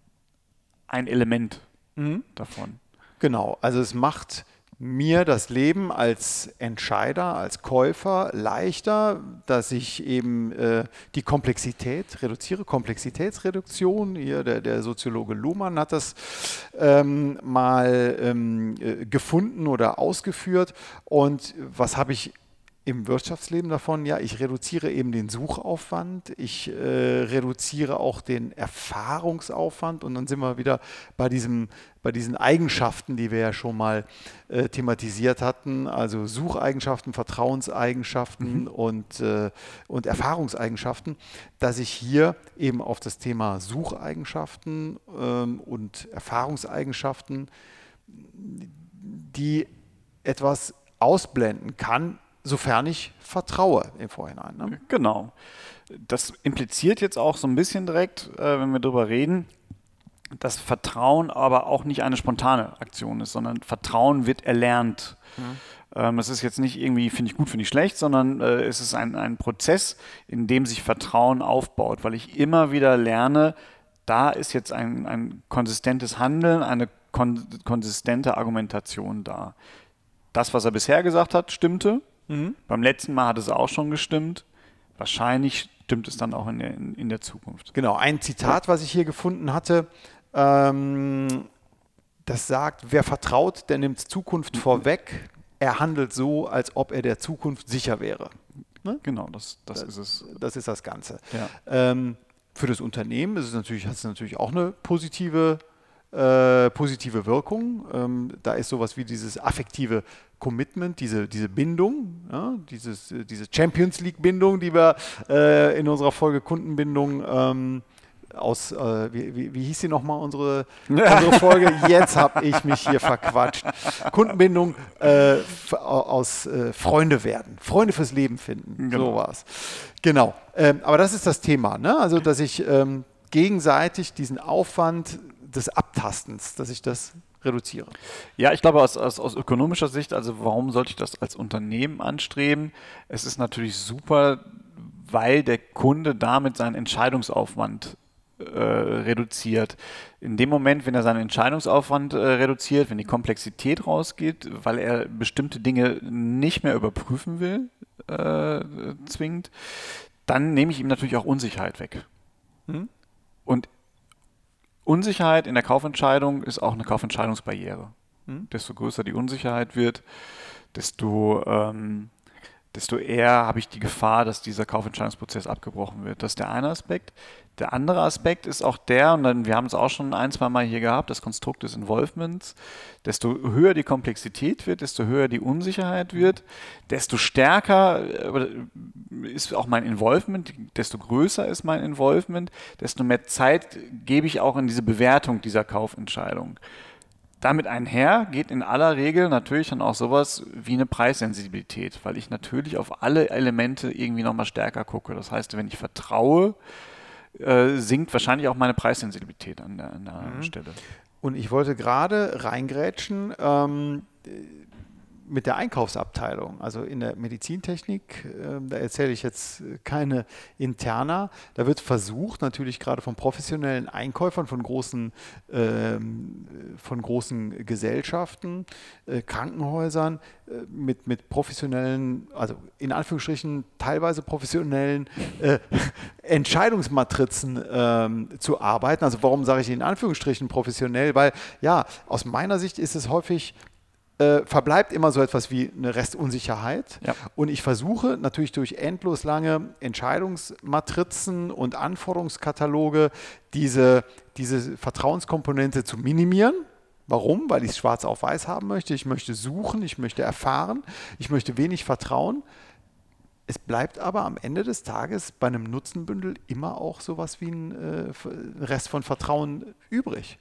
ein 0.89 1.07
Element 1.07 1.61
mhm. 1.95 2.25
davon. 2.35 2.79
Genau, 3.19 3.59
also 3.61 3.81
es 3.81 3.95
macht 3.95 4.45
mir 4.79 5.25
das 5.25 5.49
Leben 5.49 5.91
als 5.91 6.49
Entscheider, 6.59 7.35
als 7.35 7.63
Käufer 7.63 8.31
leichter, 8.35 9.23
dass 9.47 9.73
ich 9.73 10.05
eben 10.05 10.53
äh, 10.53 10.85
die 11.15 11.23
Komplexität 11.23 12.23
reduziere, 12.23 12.65
Komplexitätsreduktion. 12.67 14.17
Hier 14.17 14.45
der, 14.45 14.61
der 14.61 14.83
Soziologe 14.83 15.33
Luhmann 15.33 15.79
hat 15.79 15.93
das 15.93 16.15
ähm, 16.77 17.39
mal 17.43 18.17
ähm, 18.21 18.75
äh, 18.81 19.07
gefunden 19.07 19.67
oder 19.67 19.99
ausgeführt. 19.99 20.75
Und 21.05 21.55
was 21.59 21.97
habe 21.97 22.13
ich 22.13 22.35
im 22.87 23.09
Wirtschaftsleben 23.09 23.69
davon, 23.69 24.07
ja, 24.07 24.21
ich 24.21 24.39
reduziere 24.39 24.93
eben 24.93 25.11
den 25.11 25.29
Suchaufwand, 25.29 26.33
ich 26.39 26.69
äh, 26.69 27.25
reduziere 27.25 27.99
auch 27.99 28.21
den 28.21 28.53
Erfahrungsaufwand 28.53 30.05
und 30.05 30.15
dann 30.15 30.29
sind 30.29 30.39
wir 30.39 30.57
wieder 30.57 30.79
bei, 31.17 31.29
diesem, 31.29 31.69
bei 32.05 32.13
diesen 32.13 32.37
Eigenschaften, 32.37 33.17
die 33.17 33.33
wir 33.33 33.41
ja 33.41 33.53
schon 33.53 33.77
mal 33.77 34.07
äh, 34.47 34.69
thematisiert 34.69 35.43
hatten, 35.43 35.89
also 35.89 36.27
Sucheigenschaften, 36.27 37.13
Vertrauenseigenschaften 37.13 38.63
mhm. 38.63 38.69
und, 38.69 39.19
äh, 39.19 39.51
und 39.89 40.07
Erfahrungseigenschaften, 40.07 41.17
dass 41.59 41.81
ich 41.81 41.91
hier 41.91 42.37
eben 42.57 42.81
auf 42.81 43.01
das 43.01 43.19
Thema 43.19 43.59
Sucheigenschaften 43.59 45.01
ähm, 45.13 45.59
und 45.59 46.09
Erfahrungseigenschaften, 46.13 47.49
die 48.07 49.67
etwas 50.23 50.73
ausblenden 51.01 51.77
kann, 51.77 52.21
sofern 52.47 52.87
ich 52.87 53.13
vertraue 53.19 53.91
im 53.99 54.09
Vorhinein. 54.09 54.57
Ne? 54.57 54.81
Genau. 54.89 55.33
Das 56.07 56.33
impliziert 56.43 57.01
jetzt 57.01 57.19
auch 57.19 57.37
so 57.37 57.47
ein 57.47 57.55
bisschen 57.57 57.87
direkt, 57.87 58.31
äh, 58.39 58.61
wenn 58.61 58.71
wir 58.71 58.79
darüber 58.79 59.09
reden, 59.09 59.47
dass 60.41 60.57
Vertrauen 60.57 61.31
aber 61.31 61.67
auch 61.67 61.85
nicht 61.85 62.03
eine 62.03 62.17
spontane 62.17 62.81
Aktion 62.81 63.21
ist, 63.21 63.33
sondern 63.33 63.63
Vertrauen 63.63 64.27
wird 64.27 64.45
erlernt. 64.45 65.17
Mhm. 65.37 65.43
Ähm, 65.95 66.19
es 66.19 66.29
ist 66.29 66.43
jetzt 66.43 66.59
nicht 66.59 66.79
irgendwie, 66.79 67.11
finde 67.11 67.31
ich 67.31 67.37
gut, 67.37 67.49
finde 67.49 67.63
ich 67.63 67.69
schlecht, 67.69 67.97
sondern 67.97 68.41
äh, 68.41 68.63
es 68.63 68.81
ist 68.81 68.95
ein, 68.95 69.15
ein 69.15 69.37
Prozess, 69.37 69.97
in 70.27 70.47
dem 70.47 70.67
sich 70.67 70.83
Vertrauen 70.83 71.43
aufbaut, 71.43 72.03
weil 72.03 72.15
ich 72.15 72.39
immer 72.39 72.73
wieder 72.73 72.97
lerne, 72.97 73.55
da 74.05 74.31
ist 74.31 74.53
jetzt 74.53 74.73
ein, 74.73 75.07
ein 75.07 75.43
konsistentes 75.49 76.19
Handeln, 76.19 76.63
eine 76.63 76.89
kon 77.13 77.47
konsistente 77.65 78.37
Argumentation 78.37 79.25
da. 79.25 79.55
Das, 80.33 80.53
was 80.53 80.65
er 80.65 80.71
bisher 80.71 81.03
gesagt 81.03 81.35
hat, 81.35 81.51
stimmte. 81.51 82.03
Mhm. 82.29 82.55
Beim 82.69 82.83
letzten 82.83 83.15
Mal 83.15 83.29
hat 83.29 83.39
es 83.39 83.49
auch 83.49 83.69
schon 83.69 83.91
gestimmt. 83.91 84.45
Wahrscheinlich 84.99 85.69
stimmt 85.85 86.09
es 86.09 86.17
dann 86.17 86.35
auch 86.35 86.49
in 86.49 86.59
der, 86.59 86.75
in, 86.75 86.95
in 86.95 87.09
der 87.09 87.21
Zukunft. 87.21 87.75
Genau, 87.75 87.97
ein 87.97 88.21
Zitat, 88.21 88.69
was 88.69 88.83
ich 88.83 88.91
hier 88.91 89.05
gefunden 89.05 89.53
hatte, 89.53 89.87
ähm, 90.35 91.47
das 92.25 92.47
sagt, 92.47 92.87
wer 92.91 93.05
vertraut, 93.05 93.69
der 93.71 93.79
nimmt 93.79 94.01
Zukunft 94.01 94.57
mhm. 94.57 94.61
vorweg. 94.61 95.31
Er 95.59 95.79
handelt 95.79 96.13
so, 96.13 96.49
als 96.49 96.77
ob 96.77 96.93
er 96.93 97.03
der 97.03 97.19
Zukunft 97.19 97.69
sicher 97.69 98.01
wäre. 98.01 98.31
Ne? 98.83 98.99
Genau, 99.03 99.29
das, 99.33 99.59
das, 99.65 99.81
das, 99.81 99.89
ist 99.89 99.97
es. 99.97 100.25
Das 100.39 100.57
ist 100.57 100.69
das 100.69 100.83
Ganze. 100.83 101.19
Ja. 101.33 101.49
Ähm, 101.67 102.17
für 102.55 102.67
das 102.67 102.81
Unternehmen 102.81 103.37
ist 103.37 103.47
es 103.47 103.55
natürlich, 103.55 103.87
hat 103.87 103.95
es 103.95 104.05
natürlich 104.05 104.39
auch 104.39 104.51
eine 104.51 104.73
positive, 104.73 105.59
äh, 106.13 106.71
positive 106.71 107.27
Wirkung. 107.27 107.87
Ähm, 107.93 108.33
da 108.43 108.55
ist 108.55 108.69
sowas 108.69 108.97
wie 108.97 109.05
dieses 109.05 109.39
affektive 109.39 110.03
Commitment, 110.39 111.01
diese, 111.01 111.29
diese 111.29 111.49
Bindung, 111.49 112.21
ja, 112.31 112.55
dieses, 112.71 113.15
diese 113.29 113.47
Champions 113.51 114.01
League-Bindung, 114.01 114.61
die 114.61 114.75
wir 114.75 114.97
äh, 115.29 115.79
in 115.79 115.89
unserer 115.89 116.13
Folge 116.13 116.41
Kundenbindung 116.41 117.25
ähm, 117.27 117.83
aus, 118.35 118.73
äh, 118.73 119.13
wie, 119.13 119.35
wie, 119.35 119.55
wie, 119.55 119.65
hieß 119.65 119.81
sie 119.81 119.89
nochmal, 119.89 120.21
unsere, 120.21 120.67
unsere 120.89 121.33
Folge? 121.39 121.73
Jetzt 121.89 122.17
habe 122.17 122.45
ich 122.45 122.65
mich 122.65 122.87
hier 122.89 123.01
verquatscht. 123.01 123.65
Kundenbindung 124.13 124.75
äh, 125.01 125.37
aus 125.73 126.47
äh, 126.47 126.73
Freunde 126.73 127.25
werden, 127.25 127.57
Freunde 127.61 127.93
fürs 127.93 128.13
Leben 128.13 128.39
finden, 128.39 128.91
genau. 128.91 129.07
sowas. 129.07 129.45
Genau, 130.03 130.35
ähm, 130.55 130.81
aber 130.85 130.99
das 130.99 131.15
ist 131.15 131.27
das 131.27 131.41
Thema, 131.41 131.79
ne? 131.79 131.99
also 131.99 132.21
dass 132.21 132.41
ich 132.41 132.67
ähm, 132.67 133.05
gegenseitig 133.31 134.13
diesen 134.13 134.39
Aufwand 134.39 135.19
des 135.41 135.69
Abtastens, 135.69 136.55
dass 136.55 136.71
ich 136.71 136.83
das 136.83 137.13
reduziere. 137.47 137.87
Ja, 138.37 138.53
ich 138.53 138.61
glaube 138.61 138.83
aus, 138.83 138.97
aus, 138.97 139.19
aus 139.19 139.35
ökonomischer 139.35 139.89
Sicht, 139.89 140.13
also 140.13 140.45
warum 140.45 140.71
sollte 140.71 140.91
ich 140.91 140.97
das 140.97 141.21
als 141.23 141.37
Unternehmen 141.37 142.01
anstreben? 142.01 142.73
Es 143.09 143.25
ist 143.25 143.39
natürlich 143.39 143.77
super, 143.77 144.45
weil 145.11 145.43
der 145.43 145.59
Kunde 145.59 146.15
damit 146.15 146.57
seinen 146.57 146.75
Entscheidungsaufwand 146.75 147.97
äh, 148.39 148.43
reduziert. 148.43 149.79
In 150.21 150.37
dem 150.37 150.51
Moment, 150.51 150.85
wenn 150.85 150.95
er 150.95 151.03
seinen 151.03 151.23
Entscheidungsaufwand 151.23 152.13
äh, 152.13 152.19
reduziert, 152.19 152.91
wenn 152.91 152.99
die 152.99 153.05
Komplexität 153.05 153.87
rausgeht, 153.87 154.51
weil 154.63 154.79
er 154.79 155.07
bestimmte 155.07 155.61
Dinge 155.61 156.01
nicht 156.03 156.63
mehr 156.63 156.75
überprüfen 156.75 157.41
will, 157.41 157.71
äh, 158.09 158.63
zwingend, 159.07 159.51
dann 160.27 160.53
nehme 160.53 160.71
ich 160.71 160.81
ihm 160.81 160.87
natürlich 160.87 161.17
auch 161.17 161.25
Unsicherheit 161.25 161.81
weg. 161.81 162.05
Hm? 162.67 162.89
Und 163.47 163.69
Unsicherheit 164.87 165.49
in 165.49 165.55
der 165.55 165.65
Kaufentscheidung 165.65 166.45
ist 166.45 166.61
auch 166.61 166.73
eine 166.73 166.85
Kaufentscheidungsbarriere. 166.85 167.89
Hm? 168.27 168.49
Desto 168.53 168.73
größer 168.73 169.03
die 169.03 169.15
Unsicherheit 169.15 169.75
wird, 169.75 170.05
desto, 170.77 171.45
ähm, 171.45 172.11
desto 172.77 172.99
eher 172.99 173.31
habe 173.31 173.59
ich 173.59 173.69
die 173.69 173.81
Gefahr, 173.81 174.25
dass 174.25 174.43
dieser 174.43 174.67
Kaufentscheidungsprozess 174.67 175.47
abgebrochen 175.47 176.05
wird. 176.05 176.23
Das 176.23 176.33
ist 176.33 176.39
der 176.39 176.51
eine 176.51 176.69
Aspekt. 176.69 177.13
Der 177.59 177.73
andere 177.73 178.03
Aspekt 178.03 178.47
ist 178.47 178.63
auch 178.63 178.77
der, 178.77 179.15
und 179.15 179.23
dann, 179.23 179.47
wir 179.47 179.57
haben 179.57 179.65
es 179.65 179.73
auch 179.73 179.89
schon 179.89 180.13
ein, 180.13 180.31
zwei 180.31 180.51
Mal 180.51 180.67
hier 180.67 180.81
gehabt, 180.81 181.09
das 181.09 181.23
Konstrukt 181.23 181.63
des 181.63 181.75
Involvements. 181.75 182.55
Desto 183.07 183.35
höher 183.35 183.73
die 183.73 183.83
Komplexität 183.83 184.67
wird, 184.67 184.83
desto 184.83 185.05
höher 185.05 185.29
die 185.29 185.41
Unsicherheit 185.41 186.13
wird, 186.13 186.45
desto 186.91 187.17
stärker 187.17 188.37
äh, 188.37 188.49
ist 189.33 189.55
auch 189.55 189.67
mein 189.67 189.87
Involvement, 189.87 190.53
desto 190.77 190.99
größer 190.99 191.47
ist 191.47 191.65
mein 191.65 191.83
Involvement, 191.83 192.51
desto 192.81 193.05
mehr 193.05 193.25
Zeit 193.25 193.79
gebe 194.05 194.27
ich 194.27 194.41
auch 194.41 194.57
in 194.59 194.67
diese 194.67 194.83
Bewertung 194.83 195.41
dieser 195.41 195.65
Kaufentscheidung. 195.65 196.61
Damit 197.41 197.67
einher 197.67 198.27
geht 198.31 198.51
in 198.51 198.63
aller 198.63 198.97
Regel 198.97 199.29
natürlich 199.29 199.69
dann 199.69 199.83
auch 199.83 199.95
sowas 199.95 200.45
wie 200.53 200.73
eine 200.73 200.87
Preissensibilität, 200.87 202.01
weil 202.03 202.17
ich 202.17 202.31
natürlich 202.31 202.79
auf 202.79 203.03
alle 203.03 203.29
Elemente 203.29 203.91
irgendwie 203.91 204.23
nochmal 204.23 204.47
stärker 204.47 204.85
gucke. 204.85 205.15
Das 205.15 205.31
heißt, 205.31 205.57
wenn 205.57 205.67
ich 205.67 205.77
vertraue, 205.77 206.55
äh, 207.39 207.77
sinkt 207.77 208.13
wahrscheinlich 208.13 208.49
auch 208.49 208.55
meine 208.55 208.73
Preissensibilität 208.73 209.61
an 209.61 209.77
der, 209.77 209.93
an 209.93 210.05
der 210.07 210.15
mhm. 210.15 210.43
Stelle. 210.43 210.67
Und 211.21 211.37
ich 211.37 211.51
wollte 211.51 211.77
gerade 211.77 212.45
reingrätschen. 212.45 213.35
Ähm, 213.39 214.03
mit 215.29 215.47
der 215.47 215.57
Einkaufsabteilung, 215.57 216.61
also 216.61 216.83
in 216.83 217.01
der 217.01 217.17
Medizintechnik, 217.17 218.25
äh, 218.25 218.61
da 218.61 218.77
erzähle 218.77 219.13
ich 219.13 219.23
jetzt 219.23 219.63
keine 219.85 220.27
interna, 220.59 221.31
da 221.55 221.67
wird 221.67 221.81
versucht, 221.81 222.43
natürlich 222.43 222.79
gerade 222.79 223.03
von 223.03 223.15
professionellen 223.15 223.89
Einkäufern, 223.89 224.47
von 224.47 224.63
großen, 224.63 225.13
äh, 225.49 225.99
von 226.77 227.03
großen 227.03 227.67
Gesellschaften, 227.67 228.67
äh, 229.07 229.23
Krankenhäusern, 229.23 230.21
äh, 230.47 230.67
mit, 230.69 231.07
mit 231.07 231.29
professionellen, 231.29 232.29
also 232.35 232.55
in 232.79 232.93
Anführungsstrichen 232.93 233.65
teilweise 233.79 234.23
professionellen 234.23 235.09
äh, 235.41 235.59
Entscheidungsmatrizen 236.23 237.63
ähm, 237.71 238.29
zu 238.39 238.61
arbeiten. 238.61 239.05
Also 239.05 239.19
warum 239.23 239.45
sage 239.45 239.61
ich 239.61 239.71
in 239.71 239.83
Anführungsstrichen 239.83 240.49
professionell? 240.49 241.15
Weil 241.15 241.33
ja, 241.61 241.85
aus 242.07 242.25
meiner 242.25 242.59
Sicht 242.59 242.79
ist 242.79 242.95
es 242.95 243.09
häufig 243.09 243.55
äh, 244.19 244.47
verbleibt 244.47 244.93
immer 244.93 245.13
so 245.13 245.21
etwas 245.21 245.51
wie 245.51 245.71
eine 245.77 245.95
Restunsicherheit. 245.95 247.01
Ja. 247.05 247.15
Und 247.35 247.49
ich 247.49 247.63
versuche 247.63 248.17
natürlich 248.17 248.53
durch 248.53 248.75
endlos 248.75 249.25
lange 249.25 249.75
Entscheidungsmatrizen 249.81 251.51
und 251.51 251.75
Anforderungskataloge 251.75 253.11
diese, 253.53 254.05
diese 254.37 254.77
Vertrauenskomponente 254.79 255.85
zu 255.85 255.99
minimieren. 255.99 256.55
Warum? 257.07 257.49
Weil 257.51 257.63
ich 257.63 257.73
es 257.73 257.77
schwarz 257.77 258.05
auf 258.05 258.23
weiß 258.23 258.49
haben 258.49 258.67
möchte. 258.67 258.95
Ich 258.95 259.07
möchte 259.07 259.35
suchen, 259.35 259.83
ich 259.83 259.99
möchte 259.99 260.23
erfahren, 260.23 260.83
ich 261.19 261.31
möchte 261.31 261.57
wenig 261.57 261.85
vertrauen. 261.85 262.43
Es 263.47 263.59
bleibt 263.59 263.99
aber 263.99 264.25
am 264.25 264.37
Ende 264.43 264.65
des 264.65 264.83
Tages 264.83 265.31
bei 265.31 265.47
einem 265.47 265.63
Nutzenbündel 265.65 266.35
immer 266.49 266.81
auch 266.81 267.01
sowas 267.01 267.41
wie 267.41 267.51
ein 267.51 267.73
äh, 267.73 268.13
Rest 268.65 268.89
von 268.89 269.05
Vertrauen 269.05 269.75
übrig. 269.89 270.39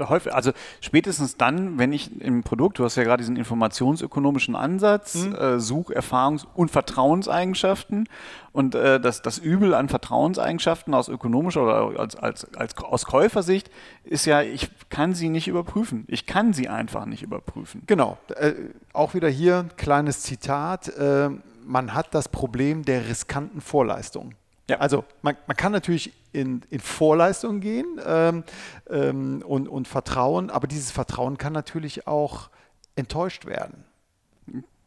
Häufig, 0.00 0.34
also 0.34 0.52
spätestens 0.80 1.36
dann, 1.36 1.78
wenn 1.78 1.92
ich 1.92 2.20
im 2.20 2.42
Produkt, 2.42 2.78
du 2.78 2.84
hast 2.84 2.96
ja 2.96 3.04
gerade 3.04 3.22
diesen 3.22 3.36
informationsökonomischen 3.36 4.54
Ansatz, 4.54 5.14
mhm. 5.14 5.34
äh, 5.34 5.60
Such-, 5.60 5.90
Erfahrungs- 5.90 6.46
und 6.54 6.70
Vertrauenseigenschaften 6.70 8.08
und 8.52 8.74
äh, 8.74 9.00
das, 9.00 9.22
das 9.22 9.38
Übel 9.38 9.74
an 9.74 9.88
Vertrauenseigenschaften 9.88 10.92
aus 10.94 11.08
ökonomischer 11.08 11.62
oder 11.62 12.00
als, 12.00 12.16
als, 12.16 12.54
als 12.54 12.76
aus 12.78 13.06
Käufersicht 13.06 13.70
ist 14.04 14.26
ja, 14.26 14.42
ich 14.42 14.68
kann 14.90 15.14
sie 15.14 15.28
nicht 15.28 15.48
überprüfen. 15.48 16.04
Ich 16.08 16.26
kann 16.26 16.52
sie 16.52 16.68
einfach 16.68 17.06
nicht 17.06 17.22
überprüfen. 17.22 17.82
Genau. 17.86 18.18
Äh, 18.36 18.52
auch 18.92 19.14
wieder 19.14 19.28
hier 19.28 19.60
ein 19.60 19.76
kleines 19.76 20.20
Zitat. 20.20 20.88
Äh, 20.88 21.30
man 21.64 21.94
hat 21.94 22.14
das 22.14 22.28
Problem 22.28 22.84
der 22.84 23.08
riskanten 23.08 23.60
Vorleistung. 23.60 24.34
Ja. 24.68 24.78
Also 24.78 25.04
man, 25.22 25.36
man 25.46 25.56
kann 25.56 25.72
natürlich 25.72 26.12
in, 26.32 26.62
in 26.70 26.80
Vorleistung 26.80 27.60
gehen 27.60 28.00
ähm, 28.04 28.44
ähm, 28.88 29.42
und, 29.46 29.68
und 29.68 29.88
Vertrauen, 29.88 30.50
aber 30.50 30.66
dieses 30.66 30.90
Vertrauen 30.90 31.38
kann 31.38 31.52
natürlich 31.52 32.06
auch 32.06 32.50
enttäuscht 32.96 33.46
werden. 33.46 33.84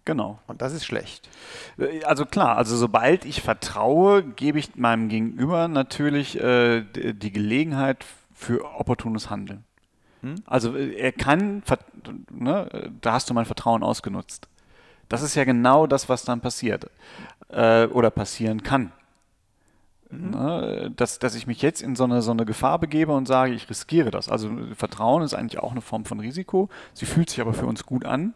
Genau. 0.05 0.39
Und 0.45 0.61
das 0.61 0.73
ist 0.73 0.85
schlecht. 0.85 1.27
Äh, 1.77 2.03
also 2.03 2.25
klar, 2.25 2.57
also 2.57 2.77
sobald 2.77 3.25
ich 3.25 3.41
vertraue, 3.41 4.23
gebe 4.23 4.59
ich 4.59 4.75
meinem 4.75 5.09
Gegenüber 5.09 5.67
natürlich 5.67 6.39
äh, 6.39 6.83
die 6.83 7.31
Gelegenheit 7.31 8.05
für 8.33 8.63
opportunes 8.75 9.29
Handeln. 9.29 9.63
Hm? 10.21 10.35
Also 10.45 10.75
äh, 10.75 10.93
er 10.93 11.11
kann, 11.11 11.63
ne, 12.31 12.91
da 13.01 13.13
hast 13.13 13.29
du 13.29 13.33
mein 13.33 13.45
Vertrauen 13.45 13.83
ausgenutzt. 13.83 14.47
Das 15.09 15.21
ist 15.21 15.35
ja 15.35 15.43
genau 15.43 15.87
das, 15.87 16.07
was 16.07 16.23
dann 16.23 16.39
passiert 16.39 16.89
äh, 17.49 17.85
oder 17.87 18.09
passieren 18.11 18.63
kann. 18.63 18.91
Mhm. 20.15 20.29
Ne, 20.31 20.91
dass, 20.95 21.19
dass 21.19 21.35
ich 21.35 21.47
mich 21.47 21.61
jetzt 21.61 21.81
in 21.81 21.95
so 21.95 22.03
eine, 22.03 22.21
so 22.21 22.31
eine 22.31 22.45
Gefahr 22.45 22.79
begebe 22.79 23.11
und 23.13 23.27
sage, 23.27 23.53
ich 23.53 23.69
riskiere 23.69 24.11
das. 24.11 24.29
Also 24.29 24.49
Vertrauen 24.75 25.23
ist 25.23 25.33
eigentlich 25.33 25.61
auch 25.61 25.71
eine 25.71 25.81
Form 25.81 26.05
von 26.05 26.19
Risiko. 26.19 26.69
Sie 26.93 27.05
fühlt 27.05 27.29
sich 27.29 27.41
aber 27.41 27.53
für 27.53 27.65
uns 27.65 27.85
gut 27.85 28.05
an, 28.05 28.33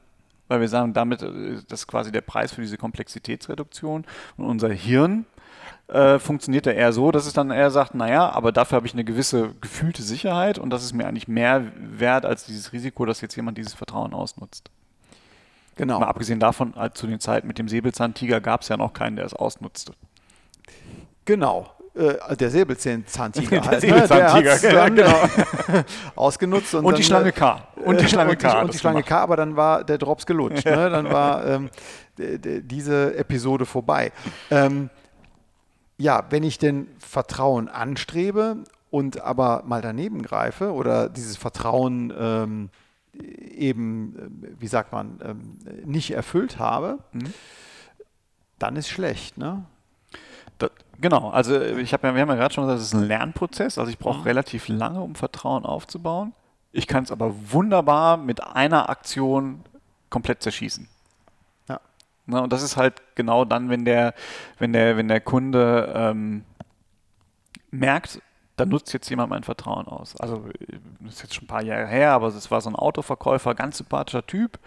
weil 0.47 0.61
wir 0.61 0.67
sagen, 0.67 0.93
damit 0.93 1.21
äh, 1.21 1.57
das 1.67 1.81
ist 1.81 1.87
quasi 1.87 2.11
der 2.11 2.21
Preis 2.21 2.53
für 2.53 2.61
diese 2.61 2.77
Komplexitätsreduktion. 2.77 4.05
Und 4.37 4.45
unser 4.45 4.69
Hirn 4.69 5.25
äh, 5.87 6.19
funktioniert 6.19 6.65
ja 6.65 6.71
eher 6.71 6.93
so, 6.93 7.11
dass 7.11 7.25
es 7.25 7.33
dann 7.33 7.51
eher 7.51 7.71
sagt, 7.71 7.95
naja, 7.95 8.29
aber 8.29 8.51
dafür 8.51 8.77
habe 8.77 8.87
ich 8.87 8.93
eine 8.93 9.03
gewisse 9.03 9.55
gefühlte 9.61 10.03
Sicherheit 10.03 10.59
und 10.59 10.69
das 10.69 10.83
ist 10.83 10.93
mir 10.93 11.07
eigentlich 11.07 11.27
mehr 11.27 11.71
wert 11.75 12.25
als 12.25 12.45
dieses 12.45 12.73
Risiko, 12.73 13.05
dass 13.05 13.21
jetzt 13.21 13.35
jemand 13.35 13.57
dieses 13.57 13.73
Vertrauen 13.73 14.13
ausnutzt. 14.13 14.69
Genau. 15.77 15.99
Mal 16.01 16.07
abgesehen 16.07 16.39
davon, 16.41 16.75
halt 16.75 16.97
zu 16.97 17.07
den 17.07 17.19
Zeiten 17.21 17.47
mit 17.47 17.57
dem 17.57 17.69
Säbelzahntiger 17.69 18.41
gab 18.41 18.61
es 18.61 18.67
ja 18.67 18.75
noch 18.75 18.93
keinen, 18.93 19.15
der 19.15 19.25
es 19.25 19.33
ausnutzte. 19.33 19.93
Genau. 21.29 21.67
Äh, 21.93 22.35
der 22.35 22.49
Säbelzahntiger 22.49 23.63
halt. 23.63 23.83
Der 23.83 24.07
Säbelzahntiger, 24.07 24.55
ne? 24.55 24.59
der 24.61 24.89
genau. 25.69 25.83
ausgenutzt. 26.15 26.73
Und, 26.73 26.85
und 26.85 26.97
die 26.97 27.03
Schlange 27.03 27.31
K. 27.31 27.67
Und 27.85 28.01
die 28.01 28.07
Schlange 28.07 28.35
K. 28.35 28.47
Und 28.47 28.55
die, 28.55 28.65
und 28.65 28.73
die 28.73 28.77
Schlange 28.79 29.03
K, 29.03 29.19
aber 29.19 29.35
dann 29.37 29.55
war 29.55 29.83
der 29.83 29.99
Drops 29.99 30.25
gelutscht. 30.25 30.65
ne? 30.65 30.89
Dann 30.89 31.11
war 31.11 31.45
ähm, 31.45 31.69
diese 32.17 33.15
Episode 33.15 33.67
vorbei. 33.67 34.11
Ähm, 34.49 34.89
ja, 35.99 36.23
wenn 36.31 36.41
ich 36.41 36.57
denn 36.57 36.87
Vertrauen 36.97 37.67
anstrebe 37.67 38.63
und 38.89 39.21
aber 39.21 39.61
mal 39.67 39.83
daneben 39.83 40.23
greife 40.23 40.73
oder 40.73 41.09
dieses 41.09 41.37
Vertrauen 41.37 42.11
ähm, 42.17 42.69
eben, 43.13 44.41
äh, 44.43 44.59
wie 44.59 44.67
sagt 44.67 44.93
man, 44.93 45.19
ähm, 45.23 45.59
nicht 45.85 46.09
erfüllt 46.09 46.57
habe, 46.57 46.97
mhm. 47.11 47.33
dann 48.57 48.75
ist 48.77 48.89
schlecht. 48.89 49.37
Ne? 49.37 49.65
Genau, 51.01 51.29
also 51.29 51.55
äh, 51.55 51.79
ich 51.79 51.93
hab 51.93 52.03
ja, 52.03 52.13
wir 52.13 52.21
haben 52.21 52.29
ja 52.29 52.35
gerade 52.35 52.53
schon 52.53 52.65
gesagt, 52.65 52.81
es 52.81 52.87
ist 52.87 52.93
ein 52.93 53.07
Lernprozess. 53.07 53.77
Also 53.77 53.91
ich 53.91 53.97
brauche 53.97 54.19
mhm. 54.19 54.23
relativ 54.23 54.67
lange, 54.67 55.01
um 55.01 55.15
Vertrauen 55.15 55.65
aufzubauen. 55.65 56.33
Ich 56.71 56.87
kann 56.87 57.03
es 57.03 57.11
aber 57.11 57.33
wunderbar 57.51 58.17
mit 58.17 58.43
einer 58.43 58.89
Aktion 58.89 59.61
komplett 60.09 60.43
zerschießen. 60.43 60.87
Ja. 61.67 61.79
Na, 62.25 62.39
und 62.39 62.53
das 62.53 62.61
ist 62.61 62.77
halt 62.77 63.01
genau 63.15 63.45
dann, 63.45 63.69
wenn 63.69 63.85
der, 63.85 64.13
wenn 64.59 64.73
der, 64.73 64.97
wenn 64.97 65.07
der 65.07 65.21
Kunde 65.21 65.91
ähm, 65.95 66.43
merkt, 67.71 68.21
da 68.55 68.65
nutzt 68.65 68.93
jetzt 68.93 69.09
jemand 69.09 69.29
mein 69.29 69.43
Vertrauen 69.43 69.87
aus. 69.87 70.15
Also 70.17 70.45
das 70.99 71.15
ist 71.15 71.21
jetzt 71.23 71.35
schon 71.35 71.45
ein 71.45 71.47
paar 71.47 71.63
Jahre 71.63 71.87
her, 71.87 72.11
aber 72.11 72.27
es 72.27 72.51
war 72.51 72.59
so 72.59 72.69
ein 72.69 72.75
Autoverkäufer, 72.75 73.55
ganz 73.55 73.77
sympathischer 73.77 74.25
Typ. 74.25 74.59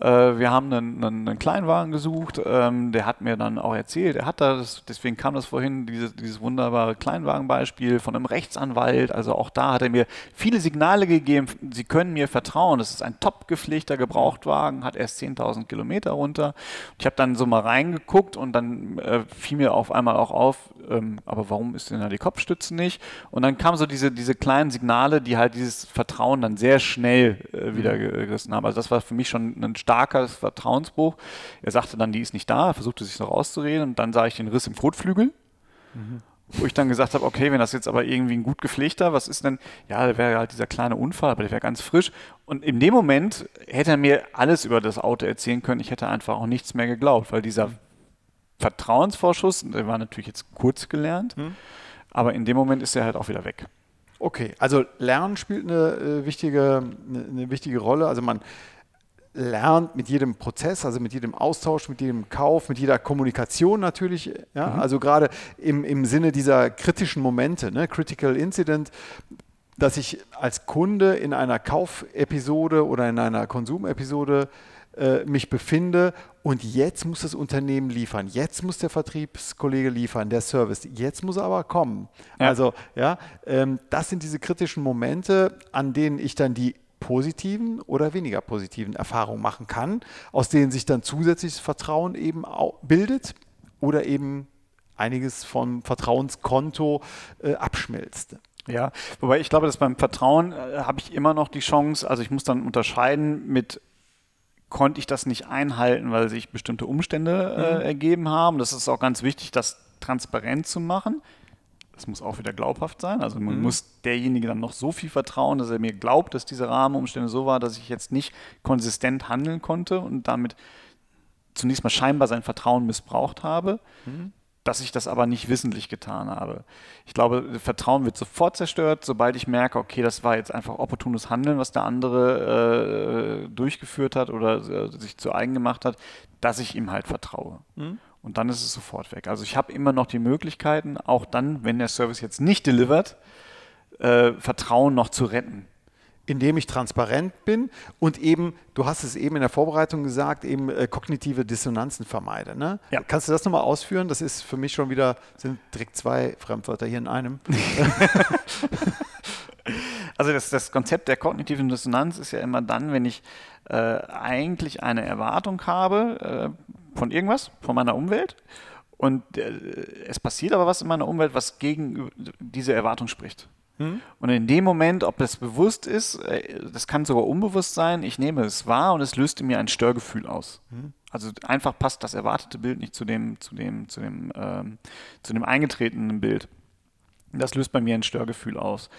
Äh, 0.00 0.38
wir 0.38 0.50
haben 0.50 0.72
einen, 0.72 1.04
einen, 1.04 1.28
einen 1.28 1.38
Kleinwagen 1.38 1.92
gesucht, 1.92 2.40
ähm, 2.44 2.90
der 2.92 3.04
hat 3.04 3.20
mir 3.20 3.36
dann 3.36 3.58
auch 3.58 3.74
erzählt, 3.74 4.16
er 4.16 4.24
hat 4.24 4.40
das, 4.40 4.82
deswegen 4.88 5.16
kam 5.16 5.34
das 5.34 5.44
vorhin, 5.46 5.84
diese, 5.84 6.10
dieses 6.10 6.40
wunderbare 6.40 6.94
Kleinwagenbeispiel 6.94 7.98
von 7.98 8.16
einem 8.16 8.24
Rechtsanwalt, 8.24 9.12
also 9.12 9.34
auch 9.34 9.50
da 9.50 9.74
hat 9.74 9.82
er 9.82 9.90
mir 9.90 10.06
viele 10.34 10.60
Signale 10.60 11.06
gegeben, 11.06 11.46
Sie 11.72 11.84
können 11.84 12.14
mir 12.14 12.28
vertrauen, 12.28 12.78
das 12.78 12.92
ist 12.92 13.02
ein 13.02 13.20
top 13.20 13.46
gepflegter 13.46 13.98
Gebrauchtwagen, 13.98 14.84
hat 14.84 14.96
erst 14.96 15.20
10.000 15.20 15.66
Kilometer 15.66 16.12
runter. 16.12 16.54
Ich 16.98 17.04
habe 17.04 17.16
dann 17.16 17.36
so 17.36 17.44
mal 17.44 17.60
reingeguckt 17.60 18.36
und 18.36 18.52
dann 18.52 18.98
äh, 18.98 19.20
fiel 19.28 19.58
mir 19.58 19.74
auf 19.74 19.92
einmal 19.92 20.16
auch 20.16 20.30
auf, 20.30 20.70
ähm, 20.88 21.18
aber 21.26 21.50
warum 21.50 21.74
ist 21.74 21.90
denn 21.90 22.00
da 22.00 22.08
die 22.08 22.18
Kopfstütze 22.18 22.74
nicht? 22.74 23.02
Und 23.30 23.42
dann 23.42 23.58
kamen 23.58 23.76
so 23.76 23.86
diese, 23.86 24.10
diese 24.10 24.34
kleinen 24.34 24.70
Signale, 24.70 25.20
die 25.20 25.36
halt 25.36 25.54
dieses 25.54 25.84
Vertrauen 25.84 26.40
dann 26.40 26.56
sehr 26.56 26.78
schnell 26.78 27.38
äh, 27.52 27.76
wieder 27.76 27.94
mhm. 27.94 28.10
gerissen 28.12 28.54
haben. 28.54 28.64
Also 28.64 28.76
das 28.76 28.90
war 28.90 29.00
für 29.00 29.14
mich 29.14 29.28
schon 29.28 29.60
ein 29.60 29.76
starker 29.90 30.28
Vertrauensbruch. 30.28 31.16
Er 31.62 31.72
sagte 31.72 31.96
dann, 31.96 32.12
die 32.12 32.20
ist 32.20 32.32
nicht 32.32 32.48
da, 32.48 32.72
versuchte 32.72 33.04
sich 33.04 33.18
noch 33.18 33.30
rauszureden 33.30 33.90
und 33.90 33.98
dann 33.98 34.12
sah 34.12 34.26
ich 34.26 34.36
den 34.36 34.46
Riss 34.46 34.68
im 34.68 34.76
Kotflügel. 34.76 35.32
Mhm. 35.94 36.22
Wo 36.52 36.66
ich 36.66 36.74
dann 36.74 36.88
gesagt 36.88 37.14
habe, 37.14 37.24
okay, 37.24 37.52
wenn 37.52 37.60
das 37.60 37.72
jetzt 37.72 37.86
aber 37.86 38.04
irgendwie 38.04 38.34
ein 38.34 38.42
gut 38.42 38.60
gepflegter, 38.60 39.12
was 39.12 39.28
ist 39.28 39.44
denn? 39.44 39.58
Ja, 39.88 40.04
der 40.06 40.18
wäre 40.18 40.38
halt 40.38 40.52
dieser 40.52 40.66
kleine 40.66 40.96
Unfall, 40.96 41.30
aber 41.30 41.42
der 41.42 41.50
wäre 41.50 41.60
ganz 41.60 41.80
frisch. 41.80 42.10
Und 42.44 42.64
in 42.64 42.80
dem 42.80 42.92
Moment 42.92 43.48
hätte 43.68 43.92
er 43.92 43.96
mir 43.96 44.22
alles 44.32 44.64
über 44.64 44.80
das 44.80 44.98
Auto 44.98 45.26
erzählen 45.26 45.62
können. 45.62 45.80
Ich 45.80 45.92
hätte 45.92 46.08
einfach 46.08 46.36
auch 46.36 46.46
nichts 46.46 46.74
mehr 46.74 46.88
geglaubt, 46.88 47.32
weil 47.32 47.42
dieser 47.42 47.70
Vertrauensvorschuss, 48.58 49.64
der 49.64 49.86
war 49.86 49.98
natürlich 49.98 50.26
jetzt 50.26 50.52
kurz 50.54 50.88
gelernt, 50.88 51.36
mhm. 51.36 51.54
aber 52.10 52.34
in 52.34 52.44
dem 52.44 52.56
Moment 52.56 52.82
ist 52.82 52.96
er 52.96 53.04
halt 53.04 53.16
auch 53.16 53.28
wieder 53.28 53.44
weg. 53.44 53.66
Okay, 54.18 54.54
also 54.58 54.84
Lernen 54.98 55.36
spielt 55.36 55.64
eine 55.64 55.94
äh, 55.94 56.26
wichtige, 56.26 56.82
eine, 57.08 57.24
eine 57.24 57.50
wichtige 57.50 57.78
Rolle. 57.78 58.06
Also 58.06 58.22
man 58.22 58.40
lernt 59.32 59.94
mit 59.94 60.08
jedem 60.08 60.34
Prozess, 60.34 60.84
also 60.84 60.98
mit 60.98 61.12
jedem 61.12 61.34
Austausch, 61.34 61.88
mit 61.88 62.00
jedem 62.00 62.28
Kauf, 62.28 62.68
mit 62.68 62.78
jeder 62.78 62.98
Kommunikation 62.98 63.80
natürlich. 63.80 64.32
Ja? 64.54 64.70
Mhm. 64.70 64.80
Also 64.80 64.98
gerade 64.98 65.30
im, 65.56 65.84
im 65.84 66.04
Sinne 66.04 66.32
dieser 66.32 66.70
kritischen 66.70 67.22
Momente, 67.22 67.70
ne? 67.70 67.86
Critical 67.86 68.36
Incident, 68.36 68.90
dass 69.78 69.96
ich 69.96 70.18
als 70.38 70.66
Kunde 70.66 71.14
in 71.14 71.32
einer 71.32 71.58
Kaufepisode 71.58 72.86
oder 72.86 73.08
in 73.08 73.18
einer 73.18 73.46
Konsumepisode 73.46 74.48
äh, 74.96 75.24
mich 75.24 75.48
befinde 75.48 76.12
und 76.42 76.64
jetzt 76.64 77.04
muss 77.04 77.20
das 77.20 77.34
Unternehmen 77.34 77.90
liefern, 77.90 78.26
jetzt 78.26 78.64
muss 78.64 78.78
der 78.78 78.90
Vertriebskollege 78.90 79.88
liefern, 79.88 80.30
der 80.30 80.40
Service, 80.40 80.88
jetzt 80.96 81.22
muss 81.22 81.36
er 81.36 81.44
aber 81.44 81.64
kommen. 81.64 82.08
Ja. 82.40 82.48
Also 82.48 82.74
ja, 82.96 83.18
ähm, 83.46 83.78
das 83.90 84.08
sind 84.08 84.24
diese 84.24 84.40
kritischen 84.40 84.82
Momente, 84.82 85.58
an 85.70 85.92
denen 85.92 86.18
ich 86.18 86.34
dann 86.34 86.54
die 86.54 86.74
positiven 87.00 87.80
oder 87.80 88.14
weniger 88.14 88.40
positiven 88.40 88.94
Erfahrungen 88.94 89.42
machen 89.42 89.66
kann, 89.66 90.00
aus 90.32 90.48
denen 90.48 90.70
sich 90.70 90.86
dann 90.86 91.02
zusätzliches 91.02 91.58
Vertrauen 91.58 92.14
eben 92.14 92.44
bildet 92.82 93.34
oder 93.80 94.06
eben 94.06 94.46
einiges 94.96 95.44
vom 95.44 95.82
Vertrauenskonto 95.82 97.00
äh, 97.42 97.54
abschmilzt. 97.54 98.36
Ja, 98.68 98.92
wobei 99.20 99.40
ich 99.40 99.48
glaube, 99.48 99.66
dass 99.66 99.78
beim 99.78 99.96
Vertrauen 99.96 100.52
äh, 100.52 100.80
habe 100.80 101.00
ich 101.00 101.14
immer 101.14 101.34
noch 101.34 101.48
die 101.48 101.60
Chance, 101.60 102.08
also 102.08 102.22
ich 102.22 102.30
muss 102.30 102.44
dann 102.44 102.62
unterscheiden 102.62 103.48
mit 103.48 103.80
konnte 104.68 105.00
ich 105.00 105.06
das 105.06 105.26
nicht 105.26 105.48
einhalten, 105.48 106.12
weil 106.12 106.28
sich 106.28 106.50
bestimmte 106.50 106.86
Umstände 106.86 107.54
äh, 107.56 107.74
mhm. 107.74 107.80
ergeben 107.80 108.28
haben. 108.28 108.58
Das 108.58 108.72
ist 108.72 108.88
auch 108.88 109.00
ganz 109.00 109.24
wichtig, 109.24 109.50
das 109.50 109.78
transparent 109.98 110.66
zu 110.66 110.78
machen. 110.78 111.22
Das 112.00 112.06
muss 112.06 112.22
auch 112.22 112.38
wieder 112.38 112.54
glaubhaft 112.54 113.02
sein. 113.02 113.20
Also 113.20 113.38
man 113.38 113.56
mhm. 113.56 113.62
muss 113.62 114.00
derjenige 114.00 114.48
dann 114.48 114.58
noch 114.58 114.72
so 114.72 114.90
viel 114.90 115.10
vertrauen, 115.10 115.58
dass 115.58 115.68
er 115.68 115.78
mir 115.78 115.92
glaubt, 115.92 116.32
dass 116.32 116.46
diese 116.46 116.66
Rahmenumstände 116.66 117.28
so 117.28 117.44
war, 117.44 117.60
dass 117.60 117.76
ich 117.76 117.90
jetzt 117.90 118.10
nicht 118.10 118.32
konsistent 118.62 119.28
handeln 119.28 119.60
konnte 119.60 120.00
und 120.00 120.26
damit 120.26 120.56
zunächst 121.52 121.84
mal 121.84 121.90
scheinbar 121.90 122.26
sein 122.26 122.40
Vertrauen 122.40 122.86
missbraucht 122.86 123.42
habe, 123.42 123.80
mhm. 124.06 124.32
dass 124.64 124.80
ich 124.80 124.92
das 124.92 125.08
aber 125.08 125.26
nicht 125.26 125.50
wissentlich 125.50 125.90
getan 125.90 126.30
habe. 126.30 126.64
Ich 127.04 127.12
glaube, 127.12 127.58
Vertrauen 127.58 128.06
wird 128.06 128.16
sofort 128.16 128.56
zerstört, 128.56 129.04
sobald 129.04 129.36
ich 129.36 129.46
merke, 129.46 129.78
okay, 129.78 130.00
das 130.00 130.24
war 130.24 130.36
jetzt 130.36 130.54
einfach 130.54 130.78
opportunes 130.78 131.28
Handeln, 131.28 131.58
was 131.58 131.70
der 131.70 131.84
andere 131.84 133.44
äh, 133.44 133.48
durchgeführt 133.50 134.16
hat 134.16 134.30
oder 134.30 134.56
äh, 134.56 134.90
sich 134.98 135.18
zu 135.18 135.34
eigen 135.34 135.52
gemacht 135.52 135.84
hat, 135.84 135.98
dass 136.40 136.60
ich 136.60 136.74
ihm 136.76 136.90
halt 136.90 137.06
vertraue. 137.06 137.58
Mhm 137.76 137.98
und 138.22 138.38
dann 138.38 138.48
ist 138.48 138.62
es 138.62 138.72
sofort 138.72 139.12
weg. 139.12 139.28
Also 139.28 139.42
ich 139.42 139.56
habe 139.56 139.72
immer 139.72 139.92
noch 139.92 140.06
die 140.06 140.18
Möglichkeiten, 140.18 140.96
auch 140.98 141.24
dann, 141.24 141.64
wenn 141.64 141.78
der 141.78 141.88
Service 141.88 142.20
jetzt 142.20 142.40
nicht 142.40 142.66
delivert, 142.66 143.16
äh, 143.98 144.32
Vertrauen 144.34 144.94
noch 144.94 145.08
zu 145.08 145.24
retten. 145.24 145.66
Indem 146.26 146.58
ich 146.58 146.66
transparent 146.66 147.44
bin 147.44 147.70
und 147.98 148.18
eben, 148.18 148.54
du 148.74 148.84
hast 148.84 149.02
es 149.02 149.16
eben 149.16 149.34
in 149.36 149.40
der 149.40 149.48
Vorbereitung 149.48 150.04
gesagt, 150.04 150.44
eben 150.44 150.68
äh, 150.68 150.86
kognitive 150.86 151.44
Dissonanzen 151.44 152.06
vermeide. 152.06 152.56
Ne? 152.56 152.78
Ja. 152.92 153.02
Kannst 153.02 153.26
du 153.26 153.32
das 153.32 153.44
nochmal 153.44 153.62
ausführen? 153.62 154.06
Das 154.06 154.20
ist 154.20 154.42
für 154.42 154.56
mich 154.56 154.72
schon 154.72 154.90
wieder, 154.90 155.16
sind 155.36 155.58
direkt 155.74 155.96
zwei 155.96 156.36
Fremdwörter 156.38 156.86
hier 156.86 156.98
in 156.98 157.08
einem. 157.08 157.40
Also 160.16 160.32
das, 160.32 160.50
das 160.50 160.70
Konzept 160.70 161.08
der 161.08 161.16
kognitiven 161.16 161.68
Dissonanz 161.68 162.18
ist 162.18 162.32
ja 162.32 162.40
immer 162.40 162.60
dann, 162.62 162.92
wenn 162.92 163.04
ich 163.04 163.22
äh, 163.68 163.76
eigentlich 163.76 164.82
eine 164.82 165.02
Erwartung 165.02 165.66
habe 165.66 166.52
äh, 166.54 166.74
von 166.94 167.10
irgendwas, 167.10 167.50
von 167.60 167.74
meiner 167.74 167.94
Umwelt 167.94 168.36
und 169.00 169.38
äh, 169.38 169.50
es 170.06 170.20
passiert 170.20 170.52
aber 170.52 170.66
was 170.66 170.82
in 170.82 170.88
meiner 170.88 171.08
Umwelt, 171.08 171.32
was 171.32 171.58
gegen 171.58 172.10
diese 172.38 172.74
Erwartung 172.74 173.08
spricht. 173.08 173.48
Hm? 173.78 174.02
Und 174.18 174.28
in 174.28 174.46
dem 174.46 174.62
Moment, 174.62 175.04
ob 175.04 175.16
das 175.16 175.36
bewusst 175.36 175.86
ist, 175.86 176.16
äh, 176.16 176.60
das 176.70 176.86
kann 176.86 177.06
sogar 177.06 177.26
unbewusst 177.26 177.72
sein, 177.72 178.02
ich 178.02 178.18
nehme 178.18 178.42
es 178.42 178.66
wahr 178.66 178.92
und 178.92 179.00
es 179.00 179.16
löst 179.16 179.40
in 179.40 179.46
mir 179.46 179.58
ein 179.58 179.68
Störgefühl 179.68 180.26
aus. 180.26 180.60
Hm? 180.68 180.92
Also 181.10 181.30
einfach 181.44 181.78
passt 181.78 182.04
das 182.04 182.12
erwartete 182.12 182.58
Bild 182.58 182.78
nicht 182.78 182.94
zu 182.94 183.06
dem, 183.06 183.40
zu 183.40 183.54
dem, 183.54 183.88
zu 183.88 184.00
dem, 184.00 184.32
ähm, 184.34 184.76
zu 185.22 185.32
dem 185.32 185.44
eingetretenen 185.44 186.20
Bild. 186.20 186.46
Das 187.32 187.54
löst 187.54 187.72
bei 187.72 187.80
mir 187.80 187.94
ein 187.94 188.02
Störgefühl 188.02 188.58
aus. 188.58 188.90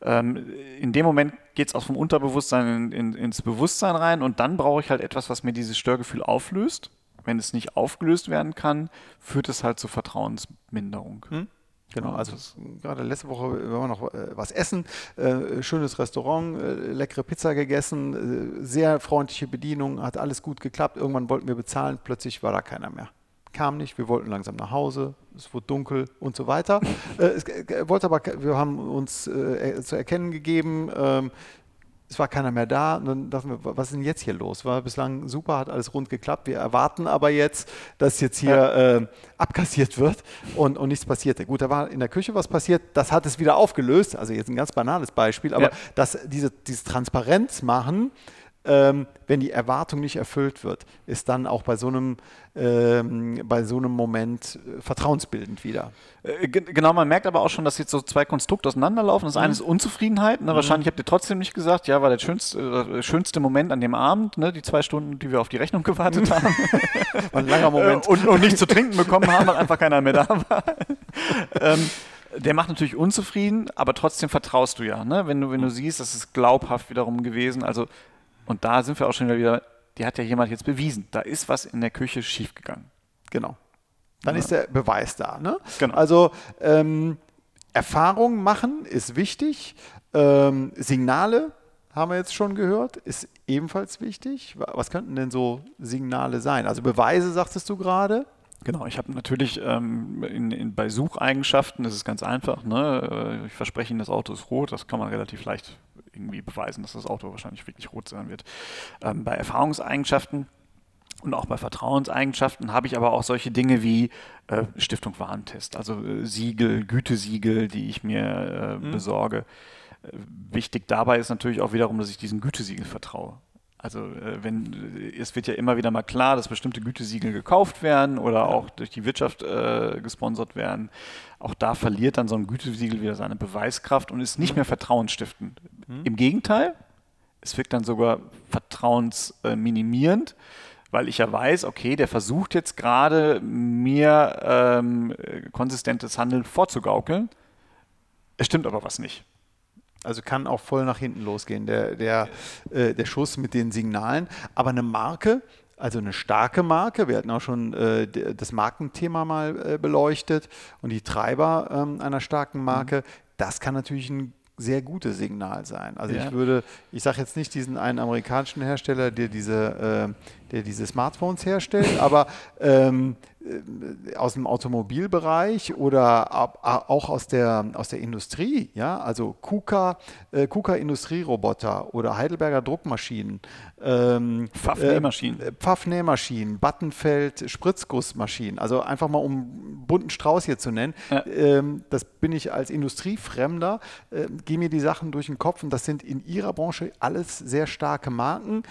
Ähm, 0.00 0.46
in 0.78 0.92
dem 0.92 1.04
Moment 1.04 1.34
geht 1.56 1.66
es 1.66 1.74
auch 1.74 1.82
vom 1.82 1.96
Unterbewusstsein 1.96 2.92
in, 2.92 2.92
in, 2.92 3.14
ins 3.14 3.42
Bewusstsein 3.42 3.96
rein 3.96 4.22
und 4.22 4.38
dann 4.38 4.56
brauche 4.56 4.80
ich 4.80 4.90
halt 4.90 5.00
etwas, 5.00 5.28
was 5.28 5.42
mir 5.42 5.52
dieses 5.52 5.76
Störgefühl 5.76 6.22
auflöst. 6.22 6.92
Wenn 7.24 7.38
es 7.38 7.52
nicht 7.52 7.76
aufgelöst 7.76 8.28
werden 8.28 8.54
kann, 8.54 8.90
führt 9.18 9.48
es 9.48 9.64
halt 9.64 9.78
zur 9.78 9.90
Vertrauensminderung. 9.90 11.26
Hm? 11.28 11.48
Genau, 11.92 12.12
also 12.12 12.36
gerade 12.82 13.02
letzte 13.02 13.28
Woche 13.28 13.50
waren 13.72 13.82
wir 13.82 13.88
noch 13.88 14.14
äh, 14.14 14.36
was 14.36 14.52
essen, 14.52 14.84
äh, 15.16 15.62
schönes 15.62 15.98
Restaurant, 15.98 16.60
äh, 16.60 16.74
leckere 16.92 17.24
Pizza 17.24 17.54
gegessen, 17.54 18.60
äh, 18.60 18.64
sehr 18.64 19.00
freundliche 19.00 19.48
Bedienung, 19.48 20.00
hat 20.00 20.16
alles 20.16 20.42
gut 20.42 20.60
geklappt. 20.60 20.96
Irgendwann 20.96 21.28
wollten 21.28 21.48
wir 21.48 21.56
bezahlen, 21.56 21.98
plötzlich 22.02 22.42
war 22.42 22.52
da 22.52 22.62
keiner 22.62 22.90
mehr. 22.90 23.08
Kam 23.52 23.78
nicht, 23.78 23.98
wir 23.98 24.06
wollten 24.06 24.30
langsam 24.30 24.54
nach 24.54 24.70
Hause, 24.70 25.14
es 25.36 25.52
wurde 25.52 25.66
dunkel 25.66 26.04
und 26.20 26.36
so 26.36 26.46
weiter. 26.46 26.80
Äh, 27.18 27.24
es 27.24 27.44
äh, 27.44 27.88
wollte 27.88 28.06
aber, 28.06 28.20
wir 28.38 28.56
haben 28.56 28.78
uns 28.78 29.24
zu 29.24 29.96
erkennen 29.96 30.30
gegeben, 30.30 30.90
ähm, 30.94 31.30
es 32.10 32.18
war 32.18 32.26
keiner 32.26 32.50
mehr 32.50 32.66
da. 32.66 32.96
Und 32.96 33.04
dann 33.06 33.30
dachten 33.30 33.50
wir, 33.50 33.58
was 33.62 33.88
ist 33.88 33.94
denn 33.94 34.02
jetzt 34.02 34.22
hier 34.22 34.34
los? 34.34 34.64
War 34.64 34.82
bislang 34.82 35.28
super, 35.28 35.58
hat 35.58 35.70
alles 35.70 35.94
rund 35.94 36.10
geklappt. 36.10 36.48
Wir 36.48 36.58
erwarten 36.58 37.06
aber 37.06 37.30
jetzt, 37.30 37.70
dass 37.98 38.20
jetzt 38.20 38.38
hier 38.38 38.50
ja. 38.50 38.96
äh, 38.96 39.06
abkassiert 39.38 39.96
wird 39.96 40.24
und, 40.56 40.76
und 40.76 40.88
nichts 40.88 41.06
passierte. 41.06 41.46
Gut, 41.46 41.62
da 41.62 41.70
war 41.70 41.88
in 41.88 42.00
der 42.00 42.08
Küche 42.08 42.34
was 42.34 42.48
passiert, 42.48 42.82
das 42.94 43.12
hat 43.12 43.26
es 43.26 43.38
wieder 43.38 43.56
aufgelöst. 43.56 44.16
Also 44.16 44.32
jetzt 44.32 44.48
ein 44.48 44.56
ganz 44.56 44.72
banales 44.72 45.12
Beispiel, 45.12 45.54
aber 45.54 45.70
ja. 45.70 45.76
dass 45.94 46.18
diese, 46.26 46.50
dieses 46.50 46.82
Transparenz 46.82 47.62
machen, 47.62 48.10
ähm, 48.64 49.06
wenn 49.26 49.40
die 49.40 49.50
Erwartung 49.50 50.00
nicht 50.00 50.16
erfüllt 50.16 50.64
wird, 50.64 50.84
ist 51.06 51.30
dann 51.30 51.46
auch 51.46 51.62
bei 51.62 51.76
so 51.76 51.88
einem, 51.88 52.18
ähm, 52.54 53.40
bei 53.44 53.62
so 53.62 53.78
einem 53.78 53.92
Moment 53.92 54.58
äh, 54.78 54.82
vertrauensbildend 54.82 55.64
wieder. 55.64 55.92
Äh, 56.22 56.48
genau, 56.48 56.92
man 56.92 57.08
merkt 57.08 57.26
aber 57.26 57.40
auch 57.40 57.48
schon, 57.48 57.64
dass 57.64 57.78
jetzt 57.78 57.90
so 57.90 58.02
zwei 58.02 58.26
Konstrukte 58.26 58.68
auseinanderlaufen. 58.68 59.26
Das 59.26 59.36
mhm. 59.36 59.40
eine 59.40 59.52
ist 59.52 59.62
Unzufriedenheit. 59.62 60.42
Ne? 60.42 60.52
Mhm. 60.52 60.56
Wahrscheinlich 60.56 60.86
habt 60.88 60.98
ihr 60.98 61.06
trotzdem 61.06 61.38
nicht 61.38 61.54
gesagt, 61.54 61.86
ja, 61.86 62.02
war 62.02 62.10
der 62.10 62.18
schönste, 62.18 62.98
äh, 62.98 63.02
schönste 63.02 63.40
Moment 63.40 63.72
an 63.72 63.80
dem 63.80 63.94
Abend, 63.94 64.36
ne? 64.36 64.52
die 64.52 64.60
zwei 64.60 64.82
Stunden, 64.82 65.18
die 65.18 65.32
wir 65.32 65.40
auf 65.40 65.48
die 65.48 65.56
Rechnung 65.56 65.82
gewartet 65.82 66.30
haben. 66.30 66.54
war 67.32 67.40
ein 67.40 67.48
langer 67.48 67.70
Moment. 67.70 68.08
und, 68.08 68.26
und 68.26 68.40
nicht 68.42 68.58
zu 68.58 68.66
trinken 68.66 68.96
bekommen 68.96 69.30
haben, 69.30 69.46
weil 69.46 69.56
einfach 69.56 69.78
keiner 69.78 70.02
mehr 70.02 70.12
da 70.12 70.28
war. 70.28 70.64
ähm, 71.60 71.90
der 72.36 72.54
macht 72.54 72.68
natürlich 72.68 72.94
unzufrieden, 72.94 73.68
aber 73.74 73.94
trotzdem 73.94 74.28
vertraust 74.28 74.78
du 74.78 74.82
ja. 74.82 75.04
Ne? 75.04 75.26
Wenn, 75.26 75.40
du, 75.40 75.50
wenn 75.50 75.62
du 75.62 75.70
siehst, 75.70 75.98
das 75.98 76.14
ist 76.14 76.34
glaubhaft 76.34 76.90
wiederum 76.90 77.22
gewesen. 77.22 77.64
Also 77.64 77.88
und 78.50 78.64
da 78.64 78.82
sind 78.82 78.98
wir 78.98 79.06
auch 79.06 79.12
schon 79.12 79.28
wieder, 79.28 79.62
die 79.96 80.04
hat 80.04 80.18
ja 80.18 80.24
jemand 80.24 80.50
jetzt 80.50 80.64
bewiesen. 80.64 81.06
Da 81.12 81.20
ist 81.20 81.48
was 81.48 81.64
in 81.66 81.80
der 81.80 81.90
Küche 81.90 82.20
schiefgegangen. 82.20 82.86
Genau. 83.30 83.56
Dann 84.22 84.34
ja. 84.34 84.40
ist 84.40 84.50
der 84.50 84.66
Beweis 84.66 85.14
da. 85.14 85.38
Ne? 85.38 85.56
Genau. 85.78 85.94
Also 85.94 86.32
ähm, 86.60 87.16
Erfahrung 87.72 88.42
machen 88.42 88.84
ist 88.86 89.14
wichtig. 89.14 89.76
Ähm, 90.14 90.72
Signale 90.74 91.52
haben 91.94 92.10
wir 92.10 92.16
jetzt 92.16 92.34
schon 92.34 92.56
gehört, 92.56 92.96
ist 92.96 93.28
ebenfalls 93.46 94.00
wichtig. 94.00 94.56
Was 94.58 94.90
könnten 94.90 95.14
denn 95.14 95.30
so 95.30 95.60
Signale 95.78 96.40
sein? 96.40 96.66
Also 96.66 96.82
Beweise, 96.82 97.30
sagtest 97.30 97.70
du 97.70 97.76
gerade. 97.76 98.26
Genau, 98.64 98.84
ich 98.84 98.98
habe 98.98 99.12
natürlich 99.12 99.60
ähm, 99.64 100.24
in, 100.24 100.50
in, 100.50 100.74
bei 100.74 100.88
Sucheigenschaften, 100.88 101.84
das 101.84 101.94
ist 101.94 102.04
ganz 102.04 102.24
einfach, 102.24 102.64
ne? 102.64 103.40
Äh, 103.42 103.46
ich 103.46 103.52
verspreche 103.52 103.92
Ihnen, 103.92 104.00
das 104.00 104.10
Auto 104.10 104.32
ist 104.32 104.50
rot, 104.50 104.72
das 104.72 104.88
kann 104.88 104.98
man 104.98 105.08
relativ 105.08 105.44
leicht 105.44 105.78
irgendwie 106.12 106.42
beweisen, 106.42 106.82
dass 106.82 106.92
das 106.92 107.06
Auto 107.06 107.30
wahrscheinlich 107.30 107.66
wirklich 107.66 107.92
rot 107.92 108.08
sein 108.08 108.28
wird. 108.28 108.44
Ähm, 109.02 109.24
bei 109.24 109.34
Erfahrungseigenschaften 109.34 110.46
und 111.22 111.34
auch 111.34 111.46
bei 111.46 111.56
Vertrauenseigenschaften 111.56 112.72
habe 112.72 112.86
ich 112.86 112.96
aber 112.96 113.12
auch 113.12 113.22
solche 113.22 113.50
Dinge 113.50 113.82
wie 113.82 114.10
äh, 114.46 114.64
Stiftung 114.76 115.18
Warentest, 115.18 115.76
also 115.76 116.02
äh, 116.02 116.24
Siegel, 116.24 116.84
Gütesiegel, 116.84 117.68
die 117.68 117.88
ich 117.88 118.02
mir 118.02 118.22
äh, 118.22 118.76
mhm. 118.76 118.90
besorge. 118.90 119.44
Äh, 120.02 120.08
wichtig 120.50 120.88
dabei 120.88 121.18
ist 121.18 121.28
natürlich 121.28 121.60
auch 121.60 121.72
wiederum, 121.72 121.98
dass 121.98 122.10
ich 122.10 122.16
diesen 122.16 122.40
Gütesiegel 122.40 122.86
vertraue. 122.86 123.38
Also 123.82 124.00
äh, 124.00 124.42
wenn 124.42 125.12
es 125.18 125.34
wird 125.34 125.46
ja 125.46 125.54
immer 125.54 125.76
wieder 125.76 125.90
mal 125.90 126.02
klar, 126.02 126.36
dass 126.36 126.48
bestimmte 126.48 126.80
Gütesiegel 126.80 127.32
gekauft 127.32 127.82
werden 127.82 128.18
oder 128.18 128.48
auch 128.48 128.68
durch 128.70 128.90
die 128.90 129.04
Wirtschaft 129.04 129.42
äh, 129.42 130.00
gesponsert 130.02 130.54
werden. 130.54 130.90
Auch 131.38 131.54
da 131.54 131.74
verliert 131.74 132.18
dann 132.18 132.28
so 132.28 132.34
ein 132.34 132.46
Gütesiegel 132.46 133.00
wieder 133.00 133.14
seine 133.14 133.36
Beweiskraft 133.36 134.10
und 134.10 134.20
ist 134.20 134.38
nicht 134.38 134.54
mehr 134.54 134.66
vertrauensstiftend. 134.66 135.60
Mhm. 135.86 136.02
Im 136.04 136.16
Gegenteil, 136.16 136.74
es 137.40 137.56
wirkt 137.56 137.72
dann 137.72 137.84
sogar 137.84 138.20
vertrauensminimierend, 138.50 140.36
weil 140.90 141.08
ich 141.08 141.18
ja 141.18 141.32
weiß, 141.32 141.64
okay, 141.64 141.96
der 141.96 142.08
versucht 142.08 142.54
jetzt 142.54 142.76
gerade 142.76 143.40
mir 143.40 144.40
ähm, 144.42 145.14
konsistentes 145.52 146.18
Handeln 146.18 146.44
vorzugaukeln. 146.44 147.30
Es 148.36 148.46
stimmt 148.46 148.66
aber 148.66 148.82
was 148.82 148.98
nicht. 148.98 149.24
Also 150.02 150.22
kann 150.22 150.46
auch 150.46 150.60
voll 150.60 150.84
nach 150.84 150.98
hinten 150.98 151.22
losgehen, 151.22 151.66
der, 151.66 151.94
der, 151.94 152.28
äh, 152.70 152.94
der 152.94 153.04
Schuss 153.04 153.36
mit 153.36 153.52
den 153.52 153.70
Signalen. 153.70 154.28
Aber 154.54 154.70
eine 154.70 154.82
Marke, 154.82 155.42
also 155.76 155.98
eine 155.98 156.12
starke 156.12 156.62
Marke, 156.62 157.08
wir 157.08 157.16
hatten 157.18 157.30
auch 157.30 157.40
schon 157.40 157.74
äh, 157.74 158.06
das 158.34 158.52
Markenthema 158.52 159.24
mal 159.24 159.74
äh, 159.74 159.78
beleuchtet 159.78 160.48
und 160.80 160.90
die 160.90 161.00
Treiber 161.02 161.68
ähm, 161.70 162.00
einer 162.00 162.20
starken 162.20 162.62
Marke, 162.64 162.96
mhm. 162.96 163.02
das 163.36 163.60
kann 163.60 163.74
natürlich 163.74 164.10
ein 164.10 164.32
sehr 164.60 164.82
gutes 164.82 165.16
Signal 165.16 165.64
sein. 165.64 165.96
Also 165.96 166.14
ja. 166.14 166.26
ich 166.26 166.32
würde, 166.32 166.62
ich 166.92 167.02
sage 167.02 167.18
jetzt 167.18 167.36
nicht 167.36 167.54
diesen 167.54 167.78
einen 167.78 167.98
amerikanischen 167.98 168.62
Hersteller, 168.62 169.10
der 169.10 169.28
diese, 169.28 170.14
äh, 170.14 170.39
der 170.52 170.62
diese 170.62 170.86
Smartphones 170.86 171.44
herstellt, 171.46 171.98
aber 172.00 172.26
ähm, 172.60 173.16
äh, 173.42 174.16
aus 174.16 174.34
dem 174.34 174.46
Automobilbereich 174.46 175.74
oder 175.74 176.30
auch 176.90 177.08
aus 177.08 177.26
der, 177.26 177.64
aus 177.72 177.88
der 177.88 178.00
Industrie, 178.00 178.70
ja, 178.74 178.98
also 178.98 179.34
KUKA, 179.40 179.96
äh, 180.32 180.46
KUKA 180.46 180.74
Industrieroboter 180.74 181.94
oder 181.94 182.18
Heidelberger 182.18 182.60
Druckmaschinen, 182.60 183.40
ähm, 183.80 184.48
Pfaff-Nähmaschinen, 184.52 185.40
äh, 185.40 185.52
Pfaff-Nähmaschinen, 185.52 186.58
Battenfeld, 186.58 187.48
Spritzgussmaschinen, 187.50 188.58
also 188.58 188.82
einfach 188.82 189.08
mal 189.08 189.18
um 189.18 189.32
einen 189.32 189.84
bunten 189.86 190.10
Strauß 190.10 190.44
hier 190.44 190.58
zu 190.58 190.70
nennen, 190.70 190.92
ja. 191.10 191.24
ähm, 191.26 191.84
das 191.88 192.04
bin 192.04 192.32
ich 192.32 192.52
als 192.52 192.68
Industriefremder, 192.68 193.80
äh, 194.10 194.26
gehe 194.44 194.58
mir 194.58 194.68
die 194.68 194.80
Sachen 194.80 195.12
durch 195.12 195.26
den 195.26 195.38
Kopf 195.38 195.62
und 195.62 195.70
das 195.70 195.86
sind 195.86 196.02
in 196.02 196.24
ihrer 196.26 196.52
Branche 196.52 196.92
alles 197.00 197.38
sehr 197.38 197.66
starke 197.66 198.10
Marken, 198.10 198.64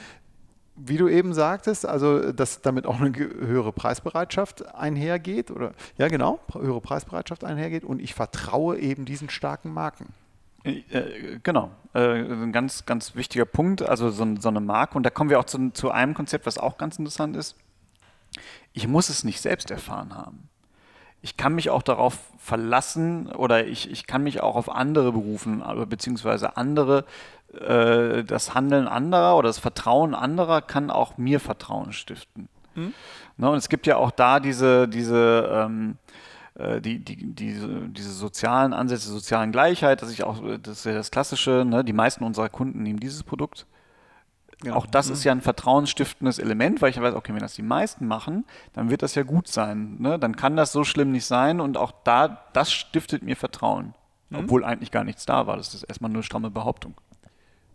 wie 0.85 0.97
du 0.97 1.07
eben 1.07 1.33
sagtest, 1.33 1.85
also 1.85 2.31
dass 2.31 2.61
damit 2.61 2.85
auch 2.85 2.99
eine 2.99 3.15
höhere 3.15 3.71
Preisbereitschaft 3.71 4.73
einhergeht 4.73 5.51
oder 5.51 5.73
ja 5.97 6.07
genau, 6.07 6.39
höhere 6.53 6.81
Preisbereitschaft 6.81 7.43
einhergeht 7.43 7.83
und 7.83 8.01
ich 8.01 8.13
vertraue 8.13 8.77
eben 8.77 9.05
diesen 9.05 9.29
starken 9.29 9.73
Marken. 9.73 10.13
Äh, 10.63 11.39
genau, 11.41 11.71
äh, 11.93 11.99
ein 11.99 12.51
ganz, 12.51 12.85
ganz 12.85 13.15
wichtiger 13.15 13.45
Punkt, 13.45 13.81
also 13.81 14.09
so, 14.09 14.25
so, 14.39 14.49
eine 14.49 14.59
Marke 14.59 14.95
und 14.95 15.03
da 15.03 15.09
kommen 15.09 15.29
wir 15.29 15.39
auch 15.39 15.45
zu, 15.45 15.71
zu 15.71 15.91
einem 15.91 16.13
Konzept, 16.13 16.45
was 16.45 16.57
auch 16.57 16.77
ganz 16.77 16.97
interessant 16.97 17.35
ist. 17.35 17.55
Ich 18.73 18.87
muss 18.87 19.09
es 19.09 19.23
nicht 19.23 19.41
selbst 19.41 19.71
erfahren 19.71 20.15
haben. 20.15 20.49
Ich 21.21 21.35
kann 21.35 21.53
mich 21.53 21.69
auch 21.69 21.81
darauf 21.81 22.17
verlassen 22.37 23.27
oder 23.27 23.67
ich, 23.67 23.89
ich 23.91 24.07
kann 24.07 24.23
mich 24.23 24.41
auch 24.41 24.55
auf 24.55 24.69
andere 24.69 25.11
berufen, 25.11 25.63
beziehungsweise 25.89 26.55
andere 26.55 27.05
äh, 27.53 28.23
das 28.23 28.53
Handeln 28.53 28.87
anderer 28.87 29.37
oder 29.37 29.49
das 29.49 29.59
Vertrauen 29.59 30.13
anderer 30.13 30.61
kann 30.61 30.89
auch 30.89 31.17
mir 31.17 31.39
Vertrauen 31.39 31.93
stiften. 31.93 32.49
Mhm. 32.75 32.93
Ne, 33.37 33.49
und 33.49 33.57
es 33.57 33.69
gibt 33.69 33.87
ja 33.87 33.97
auch 33.97 34.11
da 34.11 34.39
diese, 34.39 34.87
diese, 34.87 35.49
ähm, 35.51 35.97
äh, 36.55 36.81
die, 36.81 36.99
die, 36.99 37.33
diese, 37.33 37.67
diese 37.89 38.11
sozialen 38.11 38.73
Ansätze, 38.73 39.09
sozialen 39.09 39.51
Gleichheit, 39.51 40.01
dass 40.01 40.11
ich 40.11 40.23
auch, 40.23 40.41
das 40.61 40.79
ist 40.79 40.85
ja 40.85 40.93
das 40.93 41.11
Klassische, 41.11 41.63
ne, 41.65 41.83
die 41.83 41.93
meisten 41.93 42.23
unserer 42.23 42.49
Kunden 42.49 42.83
nehmen 42.83 42.99
dieses 42.99 43.23
Produkt. 43.23 43.65
Genau. 44.61 44.75
Auch 44.75 44.85
das 44.85 45.07
mhm. 45.07 45.13
ist 45.13 45.23
ja 45.23 45.31
ein 45.31 45.41
vertrauensstiftendes 45.41 46.37
Element, 46.37 46.81
weil 46.81 46.89
ich 46.89 46.99
weiß, 46.99 47.15
okay, 47.15 47.33
wenn 47.33 47.39
das 47.39 47.53
die 47.53 47.63
meisten 47.63 48.05
machen, 48.07 48.45
dann 48.73 48.89
wird 48.89 49.03
das 49.03 49.15
ja 49.15 49.23
gut 49.23 49.47
sein. 49.47 49.95
Ne? 49.99 50.19
Dann 50.19 50.35
kann 50.35 50.57
das 50.57 50.73
so 50.73 50.83
schlimm 50.83 51.11
nicht 51.11 51.25
sein 51.25 51.61
und 51.61 51.77
auch 51.77 51.93
da, 52.03 52.43
das 52.51 52.71
stiftet 52.71 53.23
mir 53.23 53.37
Vertrauen. 53.37 53.93
Mhm. 54.29 54.39
Obwohl 54.39 54.65
eigentlich 54.65 54.91
gar 54.91 55.05
nichts 55.05 55.25
da 55.25 55.47
war. 55.47 55.55
Das 55.55 55.73
ist 55.73 55.83
erstmal 55.83 56.11
nur 56.11 56.23
stramme 56.23 56.51
Behauptung. 56.51 56.93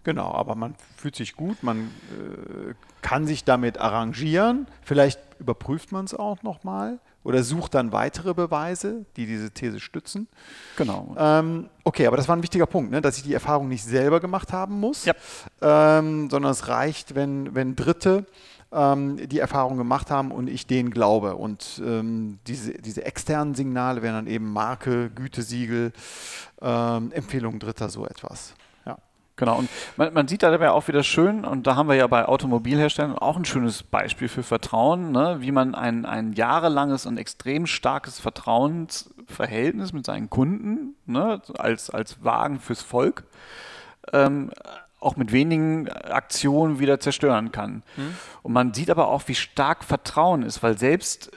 Genau, 0.05 0.33
aber 0.33 0.55
man 0.55 0.75
fühlt 0.97 1.17
sich 1.17 1.35
gut, 1.35 1.63
man 1.63 1.91
äh, 2.11 2.75
kann 3.03 3.27
sich 3.27 3.45
damit 3.45 3.79
arrangieren. 3.79 4.67
Vielleicht 4.83 5.19
überprüft 5.39 5.93
man 5.93 6.05
es 6.05 6.15
auch 6.15 6.43
nochmal 6.43 6.99
oder 7.25 7.43
sucht 7.43 7.75
dann 7.75 7.91
weitere 7.91 8.35
Beweise, 8.35 9.07
die 9.17 9.27
diese 9.27 9.51
These 9.51 9.81
stützen. 9.81 10.29
Genau. 10.77 11.17
Ähm, 11.19 11.71
okay, 11.85 12.07
aber 12.07 12.19
das 12.19 12.29
war 12.29 12.37
ein 12.37 12.43
wichtiger 12.43 12.67
Punkt, 12.67 12.91
ne? 12.91 13.01
dass 13.01 13.17
ich 13.17 13.23
die 13.25 13.33
Erfahrung 13.35 13.69
nicht 13.69 13.83
selber 13.85 14.21
gemacht 14.21 14.53
haben 14.53 14.79
muss, 14.79 15.07
Ja. 15.07 15.15
ähm, 15.63 16.29
sondern 16.31 16.53
es 16.53 16.69
reicht, 16.69 17.15
wenn, 17.15 17.55
wenn 17.55 17.77
Dritte 17.77 18.27
ähm, 18.73 19.17
die 19.29 19.39
Erfahrung 19.39 19.79
gemacht 19.79 20.11
haben 20.11 20.31
und 20.33 20.49
ich 20.49 20.67
denen 20.67 20.91
glaube. 20.91 21.37
Und 21.37 21.81
ähm, 21.85 22.39
diese, 22.47 22.75
diese 22.75 23.05
externen 23.07 23.55
Signale 23.55 24.03
wären 24.03 24.15
dann 24.15 24.27
eben 24.27 24.53
Marke, 24.53 25.09
Gütesiegel, 25.11 25.93
ähm, 26.61 27.11
Empfehlungen 27.13 27.59
Dritter, 27.59 27.89
so 27.89 28.05
etwas. 28.07 28.55
Genau, 29.37 29.59
und 29.59 29.69
man, 29.97 30.15
man 30.15 30.29
sieht 30.29 30.45
da 30.45 30.51
dabei 30.51 30.71
auch 30.71 30.87
wieder 30.87 31.03
schön, 31.03 31.45
und 31.45 31.67
da 31.67 31.75
haben 31.75 31.89
wir 31.89 31.97
ja 31.97 32.07
bei 32.07 32.27
Automobilherstellern 32.27 33.19
auch 33.19 33.37
ein 33.37 33.45
schönes 33.45 33.83
Beispiel 33.83 34.29
für 34.29 34.45
Vertrauen, 34.45 35.11
ne? 35.11 35.39
wie 35.41 35.51
man 35.51 35.75
ein, 35.75 36.07
ein 36.07 36.35
jahrelanges 36.35 37.05
und 37.05 37.19
extrem 37.19 37.67
starkes 37.67 38.21
Vertrauensverhältnis 38.21 39.93
mit 39.93 40.07
seinen 40.07 40.31
Kunden 40.31 40.95
ne? 41.07 41.43
als, 41.59 41.91
als 41.91 42.23
Wagen 42.23 42.61
fürs 42.61 42.83
Volk 42.83 43.25
ähm, 44.13 44.51
auch 45.01 45.17
mit 45.17 45.33
wenigen 45.33 45.89
Aktionen 45.91 46.79
wieder 46.79 46.99
zerstören 47.01 47.53
kann. 47.53 47.83
Und 48.43 48.53
man 48.53 48.73
sieht 48.73 48.91
aber 48.91 49.09
auch, 49.09 49.25
wie 49.27 49.35
stark 49.35 49.85
Vertrauen 49.85 50.43
ist, 50.43 50.63
weil 50.63 50.79
selbst 50.79 51.31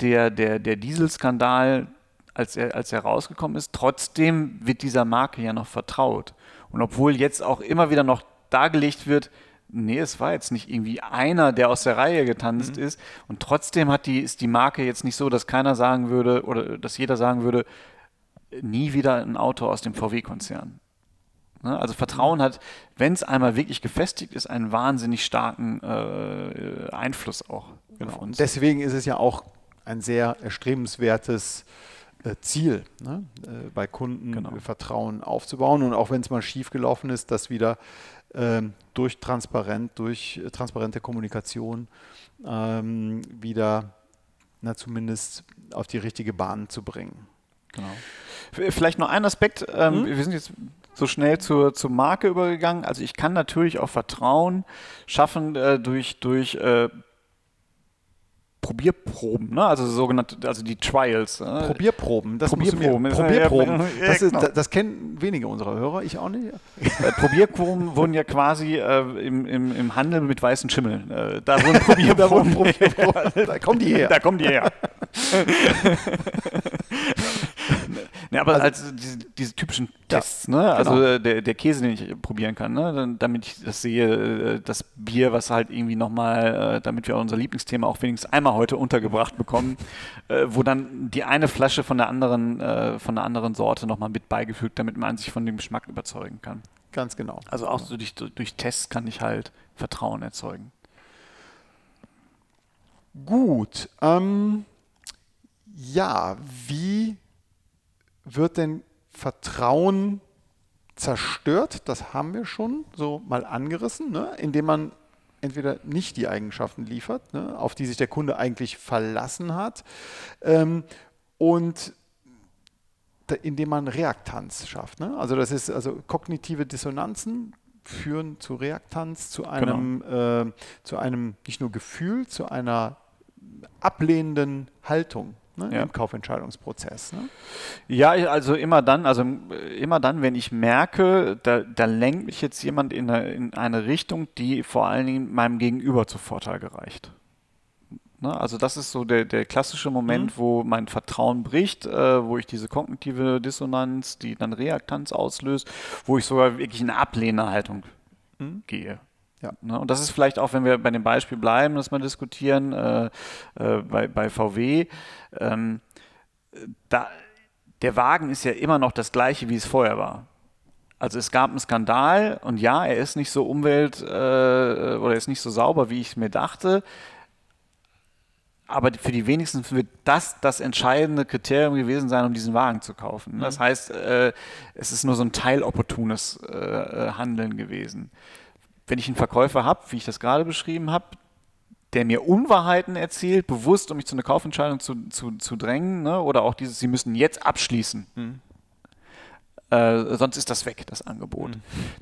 der, 0.00 0.30
der, 0.30 0.58
der 0.58 0.76
Dieselskandal, 0.76 1.88
als 2.32 2.56
er, 2.56 2.74
als 2.74 2.92
er 2.92 3.00
rausgekommen 3.00 3.56
ist, 3.56 3.72
trotzdem 3.72 4.58
wird 4.62 4.82
dieser 4.82 5.04
Marke 5.04 5.42
ja 5.42 5.52
noch 5.52 5.66
vertraut. 5.66 6.32
Und 6.70 6.82
obwohl 6.82 7.16
jetzt 7.16 7.42
auch 7.42 7.60
immer 7.60 7.90
wieder 7.90 8.02
noch 8.02 8.22
dargelegt 8.50 9.06
wird, 9.06 9.30
nee, 9.68 9.98
es 9.98 10.18
war 10.20 10.32
jetzt 10.32 10.50
nicht 10.50 10.68
irgendwie 10.68 11.00
einer, 11.00 11.52
der 11.52 11.68
aus 11.68 11.82
der 11.84 11.96
Reihe 11.96 12.24
getanzt 12.24 12.76
ist. 12.76 13.00
Und 13.28 13.40
trotzdem 13.40 13.90
hat 13.90 14.06
die, 14.06 14.20
ist 14.20 14.40
die 14.40 14.48
Marke 14.48 14.84
jetzt 14.84 15.04
nicht 15.04 15.16
so, 15.16 15.28
dass 15.28 15.46
keiner 15.46 15.74
sagen 15.74 16.10
würde 16.10 16.44
oder 16.44 16.78
dass 16.78 16.98
jeder 16.98 17.16
sagen 17.16 17.42
würde, 17.42 17.64
nie 18.62 18.92
wieder 18.92 19.16
ein 19.16 19.36
Auto 19.36 19.66
aus 19.66 19.80
dem 19.80 19.94
VW-Konzern. 19.94 20.80
Ne? 21.62 21.78
Also 21.78 21.94
Vertrauen 21.94 22.42
hat, 22.42 22.58
wenn 22.96 23.12
es 23.12 23.22
einmal 23.22 23.54
wirklich 23.54 23.80
gefestigt 23.80 24.34
ist, 24.34 24.48
einen 24.48 24.72
wahnsinnig 24.72 25.24
starken 25.24 25.80
äh, 25.82 26.90
Einfluss 26.90 27.48
auch 27.48 27.66
Genau. 27.98 28.12
auf 28.12 28.18
uns. 28.18 28.38
Deswegen 28.38 28.80
ist 28.80 28.94
es 28.94 29.04
ja 29.04 29.18
auch 29.18 29.44
ein 29.84 30.00
sehr 30.00 30.36
erstrebenswertes 30.42 31.62
äh, 31.62 31.64
Ziel, 32.40 32.84
ne? 33.02 33.24
äh, 33.46 33.70
bei 33.74 33.86
Kunden 33.86 34.32
Genau. 34.32 34.56
äh, 34.56 34.60
Vertrauen 34.60 35.22
aufzubauen 35.22 35.82
und 35.82 35.94
auch 35.94 36.10
wenn 36.10 36.20
es 36.20 36.30
mal 36.30 36.42
schief 36.42 36.70
gelaufen 36.70 37.10
ist, 37.10 37.30
das 37.30 37.50
wieder 37.50 37.78
ähm, 38.34 38.74
durch 38.94 39.18
transparent, 39.18 39.92
durch 39.96 40.40
äh, 40.44 40.50
transparente 40.50 41.00
Kommunikation 41.00 41.88
ähm, 42.44 43.22
wieder 43.40 43.94
na, 44.60 44.74
zumindest 44.74 45.44
auf 45.72 45.86
die 45.86 45.98
richtige 45.98 46.32
Bahn 46.32 46.68
zu 46.68 46.82
bringen. 46.82 47.26
Genau. 47.72 47.88
Vielleicht 48.52 48.98
noch 48.98 49.08
ein 49.08 49.24
Aspekt. 49.24 49.64
Ähm, 49.72 50.02
Mhm. 50.02 50.06
Wir 50.06 50.22
sind 50.22 50.32
jetzt 50.32 50.52
so 50.94 51.06
schnell 51.06 51.38
zur, 51.38 51.72
zur 51.72 51.88
Marke 51.90 52.28
übergegangen. 52.28 52.84
Also 52.84 53.02
ich 53.02 53.14
kann 53.14 53.32
natürlich 53.32 53.78
auch 53.78 53.88
Vertrauen 53.88 54.64
schaffen 55.06 55.56
äh, 55.56 55.78
durch, 55.78 56.20
durch 56.20 56.56
äh, 56.56 56.88
Probierproben, 58.60 59.54
ne? 59.54 59.64
also 59.64 59.86
sogenannte, 59.86 60.36
also 60.46 60.62
die 60.62 60.76
Trials. 60.76 61.40
äh. 61.40 61.44
Probierproben, 61.66 62.38
das 62.38 62.50
Probierproben. 62.50 63.02
Mir, 63.02 63.10
Probierproben, 63.10 63.78
das, 64.00 64.20
ist, 64.22 64.30
genau. 64.30 64.40
das, 64.42 64.52
das 64.52 64.70
kennen 64.70 65.16
wenige 65.18 65.48
unserer 65.48 65.74
Hörer, 65.74 66.02
ich 66.02 66.18
auch 66.18 66.28
nicht. 66.28 66.52
Äh, 66.80 67.12
Probierproben 67.12 67.96
wurden 67.96 68.12
ja 68.12 68.22
quasi 68.22 68.76
äh, 68.76 69.00
im, 69.26 69.46
im, 69.46 69.74
im 69.74 69.96
Handel 69.96 70.20
mit 70.20 70.42
weißen 70.42 70.68
Schimmeln. 70.68 71.10
Äh, 71.10 71.40
da 71.42 71.62
wurden 71.64 71.80
Probierproben. 72.54 72.54
da 73.46 73.58
kommen 73.58 73.78
die 73.78 73.94
her. 73.94 74.08
Da 74.08 74.18
kommen 74.18 74.38
die 74.38 74.46
her. 74.46 74.70
Ne, 78.30 78.40
aber 78.40 78.54
Also- 78.54 78.64
als 78.64 78.94
diese, 78.96 79.18
diese 79.18 79.54
typischen 79.54 79.88
Tests, 80.08 80.48
ne? 80.48 80.72
Also 80.72 80.92
genau. 80.92 81.18
der, 81.18 81.42
der 81.42 81.54
Käse, 81.54 81.82
den 81.82 81.92
ich 81.92 82.20
probieren 82.22 82.54
kann, 82.54 82.72
ne? 82.72 83.16
Damit 83.18 83.46
ich 83.46 83.62
das 83.64 83.82
sehe, 83.82 84.54
äh, 84.56 84.60
das 84.60 84.84
Bier, 84.96 85.32
was 85.32 85.50
halt 85.50 85.70
irgendwie 85.70 85.96
nochmal, 85.96 86.76
äh, 86.76 86.80
damit 86.80 87.08
wir 87.08 87.16
unser 87.16 87.36
Lieblingsthema 87.36 87.86
auch 87.86 88.00
wenigstens 88.02 88.32
einmal 88.32 88.54
heute 88.54 88.76
untergebracht 88.76 89.36
bekommen, 89.36 89.76
wo 90.46 90.62
dann 90.62 91.10
die 91.10 91.24
eine 91.24 91.48
Flasche 91.48 91.82
von 91.82 91.98
der 91.98 92.08
anderen, 92.08 92.98
von 93.00 93.14
der 93.16 93.24
anderen 93.24 93.54
Sorte 93.54 93.86
nochmal 93.86 94.08
mit 94.10 94.28
beigefügt, 94.28 94.78
damit 94.78 94.96
man 94.96 95.16
sich 95.16 95.32
von 95.32 95.44
dem 95.44 95.56
Geschmack 95.56 95.88
überzeugen 95.88 96.38
kann. 96.40 96.62
Ganz 96.92 97.16
genau. 97.16 97.40
Also 97.50 97.66
auch 97.68 97.80
so 97.80 97.96
durch, 97.96 98.14
durch 98.14 98.54
Tests 98.54 98.88
kann 98.88 99.06
ich 99.06 99.20
halt 99.20 99.52
Vertrauen 99.76 100.22
erzeugen. 100.22 100.72
Gut. 103.26 103.88
Ähm, 104.00 104.64
ja, 105.76 106.36
wie 106.68 107.16
wird 108.24 108.56
denn 108.56 108.82
Vertrauen 109.10 110.20
zerstört? 110.96 111.88
Das 111.88 112.12
haben 112.14 112.34
wir 112.34 112.44
schon 112.44 112.84
so 112.96 113.22
mal 113.26 113.44
angerissen, 113.44 114.10
ne? 114.10 114.36
indem 114.38 114.66
man 114.66 114.92
entweder 115.40 115.78
nicht 115.84 116.16
die 116.16 116.28
Eigenschaften 116.28 116.84
liefert, 116.84 117.32
ne? 117.32 117.58
auf 117.58 117.74
die 117.74 117.86
sich 117.86 117.96
der 117.96 118.08
Kunde 118.08 118.36
eigentlich 118.36 118.76
verlassen 118.76 119.54
hat, 119.54 119.84
ähm, 120.42 120.84
und 121.38 121.94
indem 123.42 123.68
man 123.70 123.88
Reaktanz 123.88 124.66
schafft. 124.66 125.00
Ne? 125.00 125.16
Also 125.16 125.36
das 125.36 125.52
ist 125.52 125.70
also 125.70 126.02
kognitive 126.06 126.66
Dissonanzen 126.66 127.54
führen 127.84 128.38
zu 128.40 128.56
Reaktanz, 128.56 129.30
zu 129.30 129.46
einem, 129.46 130.02
äh, 130.02 130.52
zu 130.82 130.98
einem 130.98 131.36
nicht 131.46 131.60
nur 131.60 131.70
Gefühl, 131.70 132.26
zu 132.26 132.46
einer 132.46 132.96
ablehnenden 133.80 134.68
Haltung 134.82 135.34
ne? 135.56 135.70
Ja. 135.72 135.82
im 135.82 135.92
Kaufentscheidungsprozess. 135.92 137.12
Ne? 137.12 137.28
Ja, 137.88 138.10
also 138.10 138.54
immer 138.54 138.82
dann, 138.82 139.06
also 139.06 139.22
äh, 139.22 139.76
immer 139.78 140.00
dann, 140.00 140.22
wenn 140.22 140.34
ich 140.34 140.52
merke, 140.52 141.38
da, 141.42 141.60
da 141.60 141.84
lenkt 141.84 142.26
mich 142.26 142.40
jetzt 142.40 142.62
jemand 142.62 142.92
in 142.92 143.10
eine, 143.10 143.30
in 143.32 143.54
eine 143.54 143.86
Richtung, 143.86 144.28
die 144.38 144.62
vor 144.62 144.86
allen 144.86 145.06
Dingen 145.06 145.32
meinem 145.32 145.58
Gegenüber 145.58 146.06
zu 146.06 146.18
Vorteil 146.18 146.58
gereicht. 146.58 147.12
Ne? 148.20 148.38
Also 148.38 148.58
das 148.58 148.76
ist 148.76 148.92
so 148.92 149.04
der, 149.04 149.24
der 149.24 149.44
klassische 149.44 149.90
Moment, 149.90 150.36
wo 150.36 150.62
mein 150.62 150.88
Vertrauen 150.88 151.42
bricht, 151.42 151.86
äh, 151.86 152.24
wo 152.24 152.38
ich 152.38 152.46
diese 152.46 152.68
kognitive 152.68 153.40
Dissonanz, 153.40 154.18
die 154.18 154.36
dann 154.36 154.52
Reaktanz 154.52 155.12
auslöst, 155.12 155.70
wo 156.04 156.18
ich 156.18 156.24
sogar 156.24 156.58
wirklich 156.58 156.80
in 156.80 156.90
eine 156.90 156.98
Ablehnerhaltung 156.98 157.84
gehe. 158.66 159.00
Ja. 159.40 159.52
Ne? 159.62 159.78
Und 159.78 159.90
das 159.90 160.00
ist 160.00 160.10
vielleicht 160.10 160.38
auch, 160.38 160.52
wenn 160.52 160.64
wir 160.64 160.78
bei 160.78 160.90
dem 160.90 161.02
Beispiel 161.02 161.38
bleiben, 161.38 161.74
das 161.74 161.90
mal 161.90 162.00
diskutieren, 162.00 162.72
äh, 162.72 163.10
äh, 163.54 163.82
bei, 163.82 164.06
bei 164.06 164.28
VW, 164.28 164.86
ähm, 165.38 165.80
da, 166.88 167.08
der 167.82 167.96
Wagen 167.96 168.30
ist 168.30 168.44
ja 168.44 168.52
immer 168.52 168.78
noch 168.78 168.92
das 168.92 169.12
gleiche, 169.12 169.48
wie 169.48 169.56
es 169.56 169.64
vorher 169.64 169.96
war. 169.96 170.26
Also 170.98 171.18
es 171.18 171.30
gab 171.30 171.48
einen 171.48 171.58
Skandal 171.58 172.38
und 172.42 172.58
ja, 172.58 172.84
er 172.84 172.98
ist 172.98 173.16
nicht 173.16 173.30
so 173.30 173.46
umwelt- 173.46 174.02
äh, 174.02 174.04
oder 174.04 175.12
er 175.12 175.16
ist 175.16 175.28
nicht 175.28 175.40
so 175.40 175.48
sauber, 175.48 175.88
wie 175.88 176.00
ich 176.00 176.08
es 176.08 176.16
mir 176.16 176.28
dachte. 176.28 176.82
Aber 178.66 178.92
für 178.92 179.10
die 179.10 179.26
wenigsten 179.26 179.68
wird 179.70 179.88
das 180.04 180.38
das 180.40 180.60
entscheidende 180.60 181.24
Kriterium 181.24 181.74
gewesen 181.74 182.08
sein, 182.08 182.26
um 182.26 182.34
diesen 182.34 182.54
Wagen 182.54 182.82
zu 182.82 182.94
kaufen. 182.94 183.40
Das 183.40 183.58
heißt, 183.58 183.90
äh, 183.90 184.32
es 184.74 184.92
ist 184.92 185.04
nur 185.04 185.16
so 185.16 185.24
ein 185.24 185.32
teilopportunes 185.32 186.38
äh, 186.46 186.54
äh, 186.54 187.12
Handeln 187.12 187.56
gewesen. 187.56 188.10
Wenn 188.90 188.98
ich 188.98 189.06
einen 189.06 189.14
Verkäufer 189.14 189.64
habe, 189.64 189.82
wie 189.90 189.98
ich 189.98 190.04
das 190.04 190.18
gerade 190.18 190.44
beschrieben 190.44 190.90
habe, 190.90 191.04
der 191.92 192.04
mir 192.04 192.26
Unwahrheiten 192.26 192.96
erzählt, 192.96 193.46
bewusst, 193.46 193.92
um 193.92 193.96
mich 193.96 194.06
zu 194.06 194.16
einer 194.16 194.24
Kaufentscheidung 194.24 194.80
zu, 194.80 195.08
zu, 195.10 195.30
zu 195.38 195.54
drängen, 195.54 196.02
ne? 196.02 196.20
oder 196.20 196.42
auch 196.42 196.54
dieses, 196.54 196.80
Sie 196.80 196.88
müssen 196.88 197.14
jetzt 197.14 197.46
abschließen. 197.46 198.40
Äh, 199.70 200.16
sonst 200.16 200.36
ist 200.36 200.50
das 200.50 200.66
weg, 200.66 200.84
das 200.86 201.06
Angebot. 201.06 201.52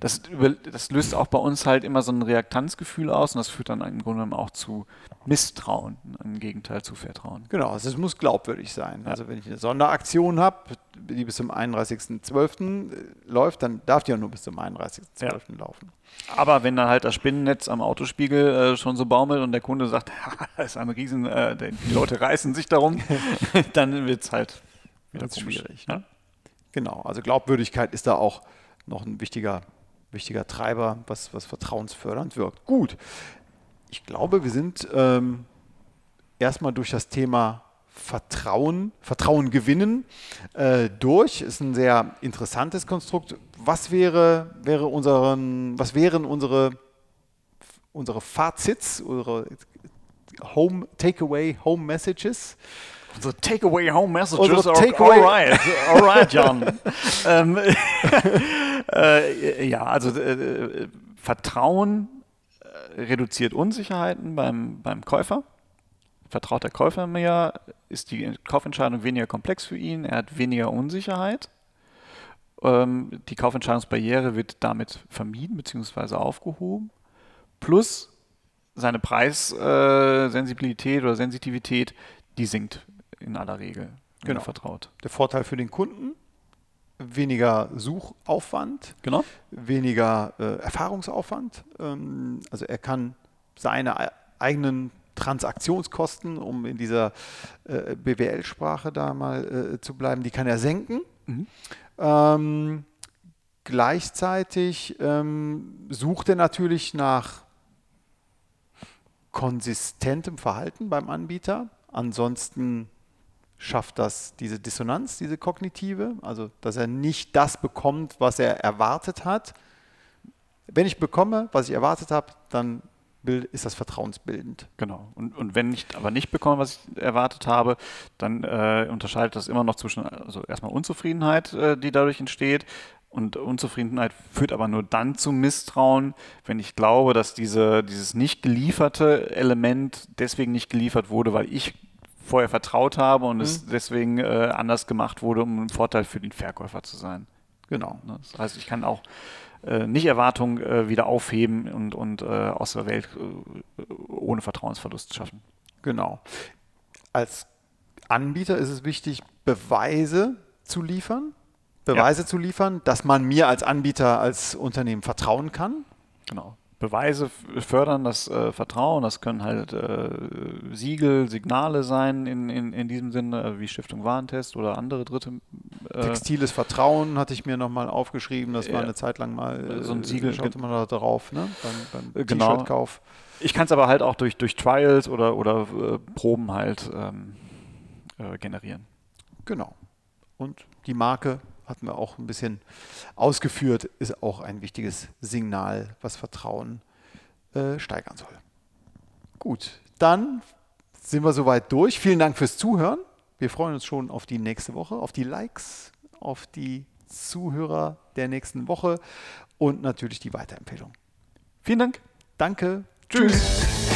Das, 0.01 0.23
über, 0.31 0.51
das 0.51 0.91
löst 0.91 1.15
auch 1.15 1.27
bei 1.27 1.39
uns 1.39 1.67
halt 1.67 1.85
immer 1.85 2.01
so 2.01 2.13
ein 2.13 2.23
Reaktanzgefühl 2.23 3.11
aus 3.11 3.35
und 3.35 3.41
das 3.41 3.51
führt 3.51 3.69
dann 3.69 3.83
im 3.83 4.03
Grunde 4.03 4.25
genommen 4.25 4.33
auch 4.33 4.51
zu 4.51 4.87
Misstrauen, 5.27 5.99
im 6.25 6.39
Gegenteil 6.39 6.81
zu 6.81 6.95
Vertrauen. 6.95 7.45
Genau, 7.51 7.69
also 7.69 7.91
es 7.91 7.99
muss 7.99 8.17
glaubwürdig 8.17 8.73
sein. 8.73 9.03
Also 9.07 9.29
wenn 9.29 9.39
ich 9.39 9.47
eine 9.47 9.59
Sonderaktion 9.59 10.41
habe, 10.41 10.57
die 10.97 11.27
bis 11.27 11.37
zum 11.37 11.51
31.12. 11.51 12.95
läuft, 13.27 13.63
dann 13.63 13.83
darf 13.85 14.03
die 14.03 14.13
ja 14.13 14.17
nur 14.17 14.31
bis 14.31 14.43
zum 14.43 14.59
31.12. 14.59 15.59
laufen. 15.59 15.93
Aber 16.37 16.63
wenn 16.63 16.75
dann 16.75 16.89
halt 16.89 17.05
das 17.05 17.15
Spinnennetz 17.15 17.69
am 17.69 17.83
Autospiegel 17.83 18.73
äh, 18.73 18.77
schon 18.79 18.97
so 18.97 19.05
baumelt 19.05 19.43
und 19.43 19.53
der 19.53 19.61
Kunde 19.61 19.89
sagt, 19.89 20.11
das 20.57 20.67
ist 20.67 20.77
ein 20.79 20.89
Riesen, 20.89 21.27
äh, 21.27 21.55
die 21.57 21.93
Leute 21.93 22.19
reißen 22.19 22.55
sich 22.55 22.65
darum, 22.67 23.03
dann 23.75 24.07
wird 24.07 24.25
es 24.25 24.33
halt 24.33 24.63
wieder 25.13 25.29
komisch. 25.29 25.57
schwierig, 25.57 25.87
ne? 25.87 26.03
Genau, 26.73 27.03
also 27.03 27.23
Glaubwürdigkeit 27.23 27.95
ist 27.95 28.07
da 28.07 28.15
auch 28.15 28.43
noch 28.87 29.05
ein 29.07 29.21
wichtiger, 29.21 29.63
wichtiger 30.11 30.47
Treiber, 30.47 30.99
was, 31.07 31.33
was 31.35 31.47
vertrauensfördernd 31.47 32.37
wirkt. 32.37 32.65
Gut, 32.65 32.97
ich 33.91 34.05
glaube, 34.05 34.45
wir 34.45 34.51
sind 34.51 34.87
ähm, 34.93 35.45
erstmal 36.39 36.73
durch 36.73 36.91
das 36.91 37.09
Thema 37.09 37.65
Vertrauen, 37.87 38.93
Vertrauen 39.01 39.51
gewinnen 39.51 40.05
äh, 40.55 40.89
durch. 40.89 41.41
Ist 41.41 41.61
ein 41.61 41.75
sehr 41.75 42.15
interessantes 42.21 42.87
Konstrukt. 42.87 43.35
was 43.57 43.91
wäre, 43.91 44.55
wäre 44.63 44.87
unseren, 44.87 45.79
was 45.79 45.95
wären 45.95 46.25
unsere, 46.25 46.71
unsere 47.93 48.21
Fazits, 48.21 49.01
unsere 49.01 49.47
Home 50.55 50.87
Takeaway 50.97 51.57
Home 51.65 51.85
Messages? 51.85 52.57
Unsere 53.19 53.35
Takeaway 53.41 53.91
Home 53.91 54.13
Messages. 54.13 54.49
Unsere 54.49 54.75
Takeaway- 54.75 55.21
Alright, 55.21 55.61
alright, 55.89 56.33
John. 56.33 56.65
ähm, 57.27 57.57
äh, 58.95 59.67
ja, 59.67 59.83
also 59.83 60.11
äh, 60.19 60.87
Vertrauen 61.17 62.09
äh, 62.61 63.03
reduziert 63.03 63.53
Unsicherheiten 63.55 64.37
beim, 64.37 64.83
beim 64.83 65.05
Käufer. 65.05 65.43
Vertraut 66.31 66.63
der 66.63 66.71
Käufer 66.71 67.07
mehr, 67.07 67.55
ist 67.89 68.11
die 68.13 68.35
Kaufentscheidung 68.47 69.03
weniger 69.03 69.27
komplex 69.27 69.65
für 69.65 69.77
ihn, 69.79 70.05
er 70.05 70.19
hat 70.19 70.37
weniger 70.39 70.71
Unsicherheit. 70.73 71.49
Ähm, 72.63 73.21
die 73.29 73.35
Kaufentscheidungsbarriere 73.35 74.37
wird 74.37 74.59
damit 74.61 75.01
vermieden 75.09 75.57
bzw. 75.57 76.15
aufgehoben. 76.15 76.91
Plus 77.61 78.11
seine 78.75 78.99
Preissensibilität 79.01 81.03
oder 81.03 81.17
Sensitivität, 81.17 81.95
die 82.37 82.47
sinkt 82.47 82.87
in 83.21 83.37
aller 83.37 83.59
Regel, 83.59 83.89
Genau. 84.25 84.41
er 84.41 84.45
vertraut. 84.45 84.91
Der 85.03 85.11
Vorteil 85.11 85.45
für 85.45 85.57
den 85.57 85.71
Kunden, 85.71 86.15
weniger 86.99 87.71
Suchaufwand, 87.77 88.95
Genau. 89.03 89.25
weniger 89.51 90.35
äh, 90.39 90.57
Erfahrungsaufwand. 90.63 91.65
Ähm, 91.79 92.41
also 92.51 92.65
er 92.65 92.79
kann 92.79 93.15
seine 93.57 94.11
eigenen 94.39 94.91
Transaktionskosten, 95.15 96.39
um 96.39 96.65
in 96.65 96.77
dieser 96.77 97.13
äh, 97.65 97.97
BWL-Sprache 97.97 98.93
da 98.93 99.15
mal 99.15 99.75
äh, 99.75 99.81
zu 99.81 99.95
bleiben, 99.95 100.23
die 100.23 100.31
kann 100.31 100.47
er 100.47 100.59
senken. 100.59 101.01
Ähm, 101.99 102.85
gleichzeitig 103.65 104.97
ähm, 105.01 105.87
sucht 105.91 106.29
er 106.29 106.37
natürlich 106.37 106.95
nach 106.95 107.43
konsistentem 109.33 110.39
Verhalten 110.39 110.89
beim 110.89 111.11
Anbieter. 111.11 111.69
Ansonsten 111.93 112.89
schafft 113.59 113.99
das 113.99 114.35
diese 114.37 114.59
Dissonanz, 114.59 115.19
diese 115.19 115.37
kognitive, 115.37 116.15
also 116.23 116.51
dass 116.61 116.77
er 116.77 116.87
nicht 116.87 117.35
das 117.37 117.61
bekommt, 117.61 118.17
was 118.19 118.39
er 118.39 118.61
erwartet 118.61 119.25
hat. 119.25 119.53
Wenn 120.69 120.87
ich 120.87 120.99
bekomme, 120.99 121.49
was 121.53 121.69
ich 121.69 121.75
erwartet 121.75 122.11
habe, 122.11 122.33
dann 122.51 122.83
ist 123.25 123.67
das 123.67 123.75
vertrauensbildend. 123.75 124.69
Genau. 124.77 125.09
Und, 125.15 125.37
und 125.37 125.55
wenn 125.55 125.73
ich 125.73 125.87
aber 125.97 126.11
nicht 126.11 126.31
bekomme, 126.31 126.59
was 126.59 126.81
ich 126.95 127.03
erwartet 127.03 127.47
habe, 127.47 127.77
dann 128.17 128.45
äh, 128.45 128.89
unterscheidet 128.91 129.37
das 129.37 129.49
immer 129.49 129.65
noch 129.65 129.75
zwischen, 129.75 130.07
also 130.07 130.43
erstmal 130.45 130.73
Unzufriedenheit, 130.73 131.53
äh, 131.53 131.77
die 131.77 131.91
dadurch 131.91 132.21
entsteht. 132.21 132.65
Und 133.11 133.37
Unzufriedenheit 133.37 134.13
führt 134.33 134.53
aber 134.53 134.69
nur 134.69 134.83
dann 134.83 135.17
zu 135.17 135.33
Misstrauen, 135.33 136.15
wenn 136.45 136.59
ich 136.59 136.77
glaube, 136.77 137.15
dass 137.15 137.35
diese, 137.35 137.83
dieses 137.83 138.15
nicht 138.15 138.43
gelieferte 138.43 139.35
Element 139.35 140.09
deswegen 140.19 140.53
nicht 140.53 140.71
geliefert 140.71 141.09
wurde, 141.11 141.33
weil 141.33 141.53
ich 141.53 141.75
vorher 142.29 142.49
vertraut 142.49 142.99
habe 142.99 143.27
und 143.27 143.41
es 143.41 143.67
deswegen 143.67 144.19
äh, 144.19 144.53
anders 144.55 144.87
gemacht 144.87 145.23
wurde, 145.23 145.43
um 145.43 145.65
ein 145.65 145.69
Vorteil 145.69 146.05
für 146.05 146.21
den 146.21 146.33
Verkäufer 146.33 146.83
zu 146.83 146.97
sein. 146.97 147.27
Genau. 147.69 148.01
Ne? 148.05 148.19
Das 148.23 148.39
heißt, 148.39 148.57
ich 148.57 148.67
kann 148.67 148.85
auch 148.85 149.03
äh, 149.67 149.87
nicht 149.87 150.07
Erwartungen 150.07 150.63
äh, 150.63 150.89
wieder 150.89 151.07
aufheben 151.07 151.71
und, 151.73 151.95
und 151.95 152.23
äh, 152.23 152.27
aus 152.27 152.75
der 152.75 152.87
Welt 152.87 153.09
äh, 153.17 153.93
ohne 154.09 154.41
Vertrauensverlust 154.41 155.15
schaffen. 155.15 155.43
Genau. 155.83 156.21
Als 157.13 157.47
Anbieter 158.09 158.57
ist 158.57 158.69
es 158.69 158.85
wichtig, 158.85 159.23
Beweise 159.45 160.37
zu 160.65 160.83
liefern. 160.83 161.35
Beweise 161.85 162.27
zu 162.27 162.37
liefern, 162.37 162.83
dass 162.85 163.05
man 163.05 163.25
mir 163.25 163.49
als 163.49 163.63
Anbieter, 163.63 164.21
als 164.21 164.55
Unternehmen 164.55 165.03
vertrauen 165.03 165.53
kann. 165.53 165.85
Genau. 166.29 166.57
Beweise 166.79 167.29
fördern 167.59 168.05
das 168.05 168.29
äh, 168.29 168.53
Vertrauen. 168.53 169.03
Das 169.03 169.21
können 169.21 169.43
halt 169.43 169.73
äh, 169.73 170.11
Siegel, 170.73 171.29
Signale 171.29 171.83
sein 171.83 172.27
in, 172.27 172.49
in, 172.51 172.73
in 172.73 172.87
diesem 172.87 173.11
Sinne, 173.11 173.43
äh, 173.43 173.59
wie 173.61 173.67
Stiftung 173.67 174.05
Warentest 174.05 174.55
oder 174.57 174.79
andere 174.79 175.05
dritte. 175.05 175.33
Äh, 175.93 176.03
Textiles 176.03 176.53
Vertrauen 176.53 177.19
hatte 177.19 177.35
ich 177.35 177.45
mir 177.47 177.57
nochmal 177.57 177.89
aufgeschrieben. 177.91 178.55
Das 178.55 178.73
war 178.73 178.81
eine 178.81 178.95
Zeit 178.95 179.19
lang 179.19 179.35
mal, 179.35 179.83
So 179.83 179.93
ein 179.93 180.03
äh, 180.03 180.05
Siegel, 180.05 180.33
schaute 180.33 180.59
man 180.61 180.71
da 180.71 180.87
drauf, 180.87 181.33
ne? 181.33 181.49
beim, 181.63 182.03
beim 182.13 182.23
Äh, 182.23 182.25
genau. 182.25 182.53
T-Shirt-Kauf. 182.53 183.01
ich 183.41 183.55
kann 183.55 183.65
es 183.65 183.73
aber 183.73 183.89
halt 183.89 184.03
auch 184.03 184.15
durch, 184.15 184.37
durch 184.37 184.55
Trials 184.55 185.09
oder, 185.09 185.37
oder 185.37 185.67
Proben 186.15 186.53
halt 186.53 186.89
ähm, 186.95 187.35
äh, 188.19 188.39
generieren. 188.39 188.87
Genau. 189.47 189.75
Und 190.37 190.65
die 190.87 190.95
Marke 190.95 191.41
hatten 191.69 191.87
wir 191.87 191.97
auch 191.97 192.19
ein 192.19 192.27
bisschen 192.27 192.61
ausgeführt, 193.17 193.85
ist 193.99 194.23
auch 194.23 194.41
ein 194.41 194.63
wichtiges 194.63 195.09
Signal, 195.21 195.97
was 196.01 196.17
Vertrauen 196.17 196.81
äh, 197.55 197.79
steigern 197.79 198.17
soll. 198.17 198.37
Gut, 199.39 199.81
dann 199.99 200.43
sind 201.01 201.25
wir 201.25 201.33
soweit 201.33 201.71
durch. 201.73 201.99
Vielen 201.99 202.19
Dank 202.19 202.37
fürs 202.37 202.57
Zuhören. 202.57 202.99
Wir 203.39 203.51
freuen 203.51 203.75
uns 203.75 203.85
schon 203.85 204.11
auf 204.11 204.27
die 204.27 204.39
nächste 204.39 204.75
Woche, 204.75 204.97
auf 204.97 205.13
die 205.13 205.23
Likes, 205.23 205.93
auf 206.19 206.47
die 206.47 206.85
Zuhörer 207.07 207.97
der 208.17 208.29
nächsten 208.29 208.69
Woche 208.69 208.99
und 209.59 209.81
natürlich 209.81 210.21
die 210.21 210.35
Weiterempfehlung. 210.35 210.93
Vielen 211.63 211.79
Dank. 211.79 212.01
Danke. 212.37 212.85
Tschüss. 213.09 213.88